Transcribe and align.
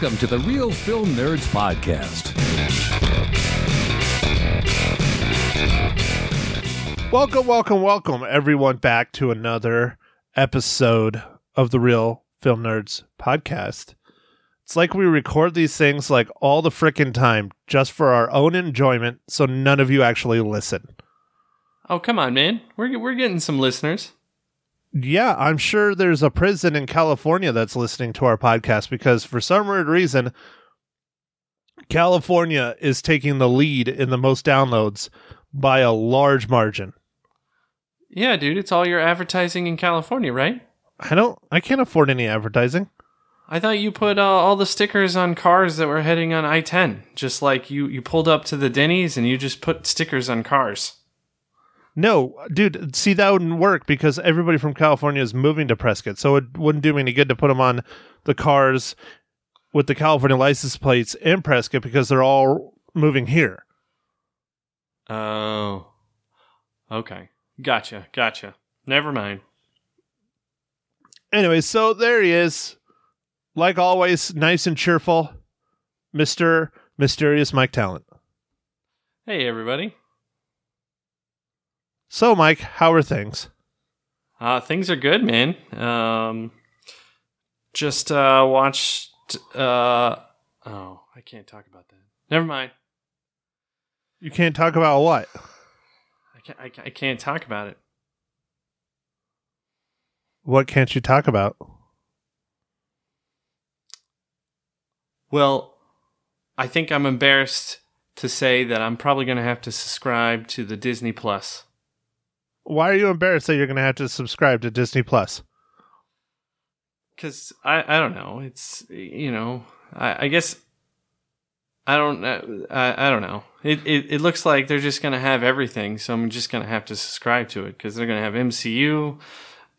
Welcome 0.00 0.18
to 0.18 0.26
the 0.28 0.38
Real 0.38 0.70
Film 0.70 1.06
Nerds 1.06 1.44
Podcast. 1.48 2.32
Welcome, 7.10 7.48
welcome, 7.48 7.82
welcome, 7.82 8.22
everyone, 8.22 8.76
back 8.76 9.10
to 9.14 9.32
another 9.32 9.98
episode 10.36 11.20
of 11.56 11.72
the 11.72 11.80
Real 11.80 12.22
Film 12.40 12.62
Nerds 12.62 13.02
podcast. 13.20 13.96
It's 14.62 14.76
like 14.76 14.94
we 14.94 15.04
record 15.04 15.54
these 15.54 15.76
things 15.76 16.10
like 16.10 16.28
all 16.40 16.62
the 16.62 16.70
frickin' 16.70 17.12
time 17.12 17.50
just 17.66 17.90
for 17.90 18.12
our 18.12 18.30
own 18.30 18.54
enjoyment, 18.54 19.18
so 19.26 19.46
none 19.46 19.80
of 19.80 19.90
you 19.90 20.04
actually 20.04 20.40
listen. 20.40 20.94
Oh, 21.90 21.98
come 21.98 22.20
on, 22.20 22.34
man. 22.34 22.60
We're 22.76 22.96
we're 23.00 23.14
getting 23.14 23.40
some 23.40 23.58
listeners. 23.58 24.12
Yeah, 24.92 25.34
I'm 25.38 25.58
sure 25.58 25.94
there's 25.94 26.22
a 26.22 26.30
prison 26.30 26.74
in 26.74 26.86
California 26.86 27.52
that's 27.52 27.76
listening 27.76 28.12
to 28.14 28.24
our 28.24 28.38
podcast 28.38 28.88
because 28.88 29.24
for 29.24 29.40
some 29.40 29.68
weird 29.68 29.86
reason, 29.86 30.32
California 31.88 32.74
is 32.80 33.02
taking 33.02 33.38
the 33.38 33.48
lead 33.48 33.88
in 33.88 34.10
the 34.10 34.18
most 34.18 34.44
downloads 34.46 35.08
by 35.52 35.80
a 35.80 35.92
large 35.92 36.48
margin. 36.48 36.92
Yeah, 38.10 38.36
dude, 38.36 38.56
it's 38.56 38.72
all 38.72 38.86
your 38.86 39.00
advertising 39.00 39.66
in 39.66 39.76
California, 39.76 40.32
right? 40.32 40.62
I 40.98 41.14
don't, 41.14 41.38
I 41.52 41.60
can't 41.60 41.80
afford 41.80 42.10
any 42.10 42.26
advertising. 42.26 42.88
I 43.50 43.60
thought 43.60 43.78
you 43.78 43.90
put 43.90 44.18
uh, 44.18 44.22
all 44.22 44.56
the 44.56 44.66
stickers 44.66 45.16
on 45.16 45.34
cars 45.34 45.78
that 45.78 45.88
were 45.88 46.02
heading 46.02 46.34
on 46.34 46.44
I-10, 46.44 47.00
just 47.14 47.40
like 47.40 47.70
you 47.70 47.86
you 47.86 48.02
pulled 48.02 48.28
up 48.28 48.44
to 48.46 48.58
the 48.58 48.68
Denny's 48.68 49.16
and 49.16 49.26
you 49.26 49.38
just 49.38 49.62
put 49.62 49.86
stickers 49.86 50.28
on 50.28 50.42
cars. 50.42 50.97
No, 51.98 52.36
dude, 52.54 52.94
see 52.94 53.12
that 53.14 53.32
wouldn't 53.32 53.58
work 53.58 53.84
because 53.84 54.20
everybody 54.20 54.56
from 54.56 54.72
California 54.72 55.20
is 55.20 55.34
moving 55.34 55.66
to 55.66 55.74
Prescott, 55.74 56.16
so 56.16 56.36
it 56.36 56.56
wouldn't 56.56 56.84
do 56.84 56.94
me 56.94 57.00
any 57.00 57.12
good 57.12 57.28
to 57.28 57.34
put 57.34 57.48
them 57.48 57.60
on 57.60 57.82
the 58.22 58.34
cars 58.34 58.94
with 59.72 59.88
the 59.88 59.96
California 59.96 60.36
license 60.36 60.76
plates 60.76 61.16
in 61.16 61.42
Prescott 61.42 61.82
because 61.82 62.08
they're 62.08 62.22
all 62.22 62.74
moving 62.94 63.26
here. 63.26 63.64
Oh. 65.10 65.88
Okay. 66.88 67.30
Gotcha. 67.60 68.06
Gotcha. 68.12 68.54
Never 68.86 69.10
mind. 69.10 69.40
Anyway, 71.32 71.60
so 71.60 71.94
there 71.94 72.22
he 72.22 72.30
is. 72.30 72.76
Like 73.56 73.76
always, 73.76 74.32
nice 74.36 74.68
and 74.68 74.76
cheerful. 74.76 75.32
Mr. 76.14 76.70
Mysterious 76.96 77.52
Mike 77.52 77.72
Talent. 77.72 78.04
Hey, 79.26 79.48
everybody. 79.48 79.96
So, 82.08 82.34
Mike, 82.34 82.60
how 82.60 82.92
are 82.92 83.02
things? 83.02 83.48
Uh, 84.40 84.60
things 84.60 84.88
are 84.88 84.96
good, 84.96 85.22
man. 85.22 85.56
Um, 85.72 86.52
just 87.74 88.10
uh, 88.10 88.46
watched. 88.48 89.10
Uh, 89.54 90.16
oh, 90.64 91.00
I 91.14 91.20
can't 91.20 91.46
talk 91.46 91.66
about 91.66 91.88
that. 91.88 91.96
Never 92.30 92.46
mind. 92.46 92.70
You 94.20 94.30
can't 94.30 94.56
talk 94.56 94.74
about 94.74 95.02
what? 95.02 95.28
I 96.34 96.40
can't. 96.42 96.58
I 96.58 96.68
can't, 96.68 96.86
I 96.86 96.90
can't 96.90 97.20
talk 97.20 97.44
about 97.44 97.68
it. 97.68 97.78
What 100.42 100.66
can't 100.66 100.94
you 100.94 101.00
talk 101.00 101.28
about? 101.28 101.56
Well, 105.30 105.74
I 106.56 106.66
think 106.66 106.90
I'm 106.90 107.04
embarrassed 107.04 107.80
to 108.16 108.28
say 108.28 108.64
that 108.64 108.80
I'm 108.80 108.96
probably 108.96 109.26
going 109.26 109.36
to 109.36 109.44
have 109.44 109.60
to 109.60 109.70
subscribe 109.70 110.48
to 110.48 110.64
the 110.64 110.76
Disney 110.76 111.12
Plus. 111.12 111.64
Why 112.68 112.90
are 112.90 112.94
you 112.94 113.08
embarrassed 113.08 113.46
that 113.46 113.56
you're 113.56 113.66
going 113.66 113.76
to 113.76 113.82
have 113.82 113.94
to 113.94 114.10
subscribe 114.10 114.60
to 114.60 114.70
Disney 114.70 115.02
Plus? 115.02 115.42
Because 117.16 117.50
I, 117.64 117.82
I 117.96 117.98
don't 117.98 118.14
know. 118.14 118.40
It's 118.40 118.84
you 118.90 119.32
know 119.32 119.64
I, 119.92 120.26
I 120.26 120.28
guess 120.28 120.54
I 121.86 121.96
don't 121.96 122.22
uh, 122.22 122.42
I, 122.70 123.06
I 123.06 123.10
don't 123.10 123.22
know. 123.22 123.42
It, 123.62 123.84
it 123.86 124.12
it 124.12 124.20
looks 124.20 124.44
like 124.44 124.68
they're 124.68 124.78
just 124.78 125.02
gonna 125.02 125.18
have 125.18 125.42
everything, 125.42 125.96
so 125.96 126.12
I'm 126.12 126.28
just 126.28 126.50
gonna 126.50 126.66
have 126.66 126.84
to 126.84 126.94
subscribe 126.94 127.48
to 127.48 127.64
it 127.64 127.78
because 127.78 127.94
they're 127.94 128.06
gonna 128.06 128.20
have 128.20 128.34
MCU, 128.34 129.18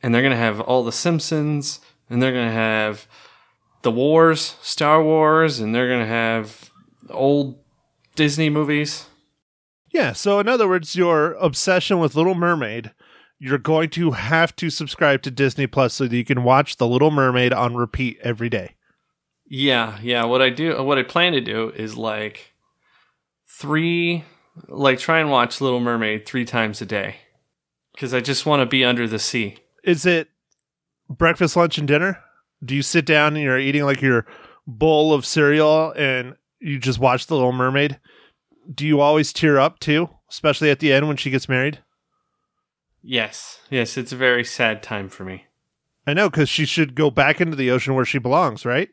and 0.01 0.13
they're 0.13 0.23
gonna 0.23 0.35
have 0.35 0.59
all 0.59 0.83
the 0.83 0.91
Simpsons, 0.91 1.79
and 2.09 2.21
they're 2.21 2.33
gonna 2.33 2.51
have 2.51 3.07
the 3.83 3.91
Wars, 3.91 4.57
Star 4.61 5.01
Wars, 5.01 5.59
and 5.59 5.73
they're 5.73 5.87
gonna 5.87 6.07
have 6.07 6.71
old 7.09 7.59
Disney 8.15 8.49
movies. 8.49 9.08
Yeah, 9.91 10.13
so 10.13 10.39
in 10.39 10.47
other 10.47 10.67
words, 10.67 10.95
your 10.95 11.33
obsession 11.33 11.99
with 11.99 12.15
Little 12.15 12.35
Mermaid, 12.35 12.91
you're 13.39 13.57
going 13.57 13.89
to 13.91 14.11
have 14.11 14.55
to 14.57 14.69
subscribe 14.69 15.21
to 15.23 15.31
Disney 15.31 15.65
Plus 15.65 15.93
so 15.93 16.07
that 16.07 16.15
you 16.15 16.25
can 16.25 16.43
watch 16.43 16.77
The 16.77 16.87
Little 16.87 17.11
Mermaid 17.11 17.53
on 17.53 17.75
repeat 17.75 18.19
every 18.21 18.49
day. 18.49 18.75
Yeah, 19.45 19.97
yeah. 20.01 20.25
What 20.25 20.41
I 20.41 20.49
do, 20.51 20.83
what 20.83 20.99
I 20.99 21.03
plan 21.03 21.33
to 21.33 21.41
do 21.41 21.69
is 21.69 21.97
like 21.97 22.53
three, 23.47 24.25
like 24.67 24.99
try 24.99 25.19
and 25.19 25.31
watch 25.31 25.59
Little 25.59 25.79
Mermaid 25.79 26.25
three 26.25 26.45
times 26.45 26.81
a 26.81 26.85
day 26.85 27.15
because 27.93 28.13
I 28.13 28.19
just 28.19 28.45
want 28.45 28.59
to 28.61 28.65
be 28.67 28.85
under 28.85 29.07
the 29.07 29.19
sea. 29.19 29.57
Is 29.83 30.05
it 30.05 30.29
breakfast, 31.09 31.55
lunch, 31.55 31.77
and 31.79 31.87
dinner? 31.87 32.21
Do 32.63 32.75
you 32.75 32.83
sit 32.83 33.05
down 33.05 33.35
and 33.35 33.43
you're 33.43 33.57
eating 33.57 33.85
like 33.85 34.01
your 34.01 34.27
bowl 34.67 35.13
of 35.13 35.25
cereal 35.25 35.93
and 35.95 36.35
you 36.59 36.77
just 36.77 36.99
watch 36.99 37.25
The 37.25 37.35
Little 37.35 37.53
Mermaid? 37.53 37.99
Do 38.73 38.85
you 38.85 38.99
always 39.01 39.33
tear 39.33 39.59
up 39.59 39.79
too, 39.79 40.09
especially 40.29 40.69
at 40.69 40.79
the 40.79 40.93
end 40.93 41.07
when 41.07 41.17
she 41.17 41.29
gets 41.29 41.49
married? 41.49 41.79
Yes, 43.01 43.59
yes. 43.69 43.97
It's 43.97 44.11
a 44.11 44.17
very 44.17 44.43
sad 44.43 44.83
time 44.83 45.09
for 45.09 45.23
me. 45.23 45.45
I 46.05 46.13
know, 46.13 46.29
because 46.29 46.49
she 46.49 46.65
should 46.65 46.95
go 46.95 47.11
back 47.11 47.39
into 47.39 47.55
the 47.55 47.71
ocean 47.71 47.93
where 47.93 48.05
she 48.05 48.17
belongs, 48.17 48.65
right? 48.65 48.89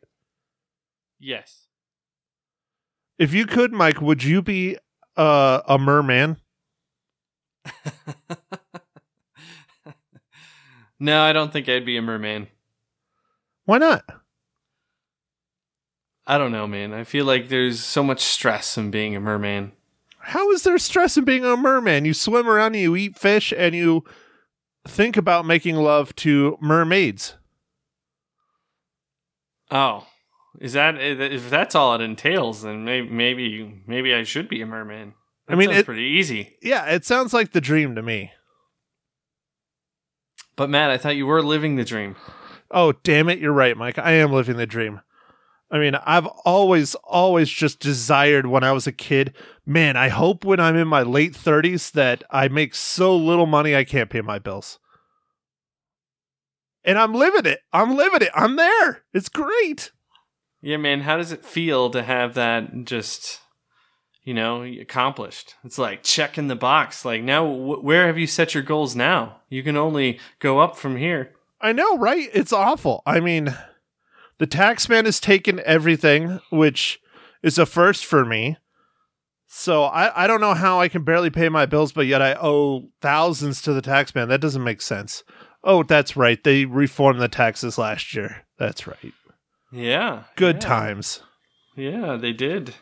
Yes. 1.19 1.66
If 3.19 3.32
you 3.32 3.47
could, 3.47 3.72
Mike, 3.72 4.00
would 4.03 4.22
you 4.22 4.43
be 4.43 4.77
uh, 5.16 5.62
a 5.66 5.78
merman? 5.78 6.37
no, 11.00 11.22
I 11.22 11.33
don't 11.33 11.53
think 11.53 11.69
I'd 11.69 11.87
be 11.87 11.97
a 11.97 12.03
merman. 12.03 12.48
Why 13.65 13.78
not? 13.78 14.04
I 16.27 16.39
don't 16.39 16.53
know, 16.53 16.67
man. 16.67 16.93
I 16.93 17.05
feel 17.05 17.25
like 17.25 17.49
there's 17.49 17.83
so 17.83 18.03
much 18.03 18.21
stress 18.21 18.77
in 18.77 18.91
being 18.91 19.15
a 19.15 19.21
merman. 19.21 19.73
How 20.19 20.51
is 20.51 20.65
there 20.65 20.77
stress 20.79 21.17
in 21.17 21.25
being 21.25 21.45
a 21.45 21.57
merman? 21.57 22.05
You 22.05 22.15
swim 22.15 22.49
around 22.49 22.75
and 22.75 22.83
you 22.83 22.97
eat 22.97 23.17
fish 23.17 23.53
and 23.57 23.75
you 23.75 24.03
think 24.87 25.17
about 25.17 25.47
making 25.47 25.77
love 25.77 26.17
to 26.17 26.59
mermaids. 26.61 27.35
Oh, 29.71 30.07
is 30.61 30.73
that 30.73 30.97
if 31.01 31.49
that's 31.49 31.75
all 31.75 31.95
it 31.95 32.01
entails? 32.01 32.63
Then 32.63 32.85
maybe 32.85 33.09
maybe 33.09 33.83
maybe 33.87 34.15
I 34.15 34.25
should 34.25 34.49
be 34.49 34.63
a 34.63 34.67
merman. 34.67 35.15
That 35.47 35.55
I 35.55 35.57
mean, 35.57 35.71
it's 35.71 35.85
pretty 35.85 36.03
easy. 36.03 36.57
Yeah, 36.61 36.87
it 36.87 37.05
sounds 37.05 37.33
like 37.33 37.53
the 37.53 37.61
dream 37.61 37.95
to 37.95 38.03
me. 38.03 38.33
But 40.57 40.71
Matt, 40.71 40.91
I 40.91 40.99
thought 40.99 41.17
you 41.17 41.27
were 41.27 41.43
living 41.43 41.77
the 41.77 41.85
dream. 41.85 42.17
Oh, 42.71 42.93
damn 42.93 43.29
it. 43.29 43.39
You're 43.39 43.53
right, 43.53 43.77
Mike. 43.77 43.99
I 43.99 44.13
am 44.13 44.33
living 44.33 44.57
the 44.57 44.67
dream. 44.67 45.03
I 45.71 45.78
mean, 45.78 45.97
I've 45.97 46.27
always, 46.44 46.94
always 46.97 47.50
just 47.50 47.81
desired 47.81 48.47
when 48.47 48.62
I 48.62 48.72
was 48.72 48.87
a 48.87 48.93
kid, 48.93 49.34
man, 49.65 49.97
I 49.97 50.09
hope 50.09 50.44
when 50.44 50.60
I'm 50.60 50.77
in 50.77 50.87
my 50.87 51.03
late 51.03 51.32
30s 51.32 51.91
that 51.93 52.22
I 52.31 52.49
make 52.49 52.75
so 52.75 53.16
little 53.16 53.47
money 53.47 53.75
I 53.75 53.84
can't 53.84 54.10
pay 54.10 54.21
my 54.21 54.38
bills. 54.38 54.78
And 56.84 56.99
I'm 56.99 57.15
living 57.15 57.47
it. 57.47 57.60
I'm 57.72 57.97
living 57.97 58.22
it. 58.22 58.31
I'm 58.32 58.54
there. 58.54 59.03
It's 59.12 59.28
great. 59.28 59.91
Yeah, 60.62 60.77
man. 60.77 61.00
How 61.00 61.16
does 61.16 61.32
it 61.32 61.44
feel 61.44 61.91
to 61.91 62.03
have 62.04 62.34
that 62.34 62.84
just, 62.84 63.41
you 64.22 64.33
know, 64.33 64.62
accomplished? 64.62 65.57
It's 65.65 65.78
like 65.78 66.04
checking 66.04 66.47
the 66.47 66.54
box. 66.54 67.04
Like 67.04 67.24
now, 67.24 67.45
wh- 67.45 67.83
where 67.83 68.07
have 68.07 68.19
you 68.19 68.28
set 68.28 68.54
your 68.54 68.62
goals 68.62 68.95
now? 68.95 69.41
You 69.48 69.65
can 69.65 69.77
only 69.77 70.21
go 70.39 70.60
up 70.60 70.77
from 70.77 70.97
here. 70.97 71.33
I 71.60 71.72
know, 71.72 71.98
right? 71.98 72.28
It's 72.33 72.53
awful. 72.53 73.03
I 73.04 73.19
mean, 73.19 73.53
the 74.38 74.47
taxman 74.47 75.04
has 75.04 75.21
taken 75.21 75.60
everything, 75.65 76.41
which 76.50 77.00
is 77.42 77.59
a 77.59 77.66
first 77.66 78.04
for 78.04 78.24
me. 78.24 78.56
So 79.47 79.84
I, 79.84 80.24
I 80.24 80.27
don't 80.27 80.41
know 80.41 80.54
how 80.54 80.80
I 80.80 80.88
can 80.88 81.04
barely 81.04 81.30
pay 81.30 81.48
my 81.48 81.66
bills, 81.66 81.92
but 81.92 82.06
yet 82.06 82.21
I 82.21 82.34
owe 82.34 82.88
thousands 83.00 83.62
to 83.62 83.72
the 83.72 83.83
taxman. 83.83 84.28
That 84.28 84.41
doesn't 84.41 84.65
make 84.65 84.83
sense. 84.83 85.22
Oh, 85.62 85.83
that's 85.83 86.16
right. 86.16 86.42
They 86.42 86.65
reformed 86.65 87.21
the 87.21 87.28
taxes 87.28 87.78
last 87.78 88.15
year. 88.15 88.44
That's 88.59 88.86
right. 88.86 89.12
Yeah. 89.72 90.24
Good 90.36 90.56
yeah. 90.56 90.60
times. 90.60 91.22
Yeah, 91.77 92.16
they 92.16 92.33
did. 92.33 92.74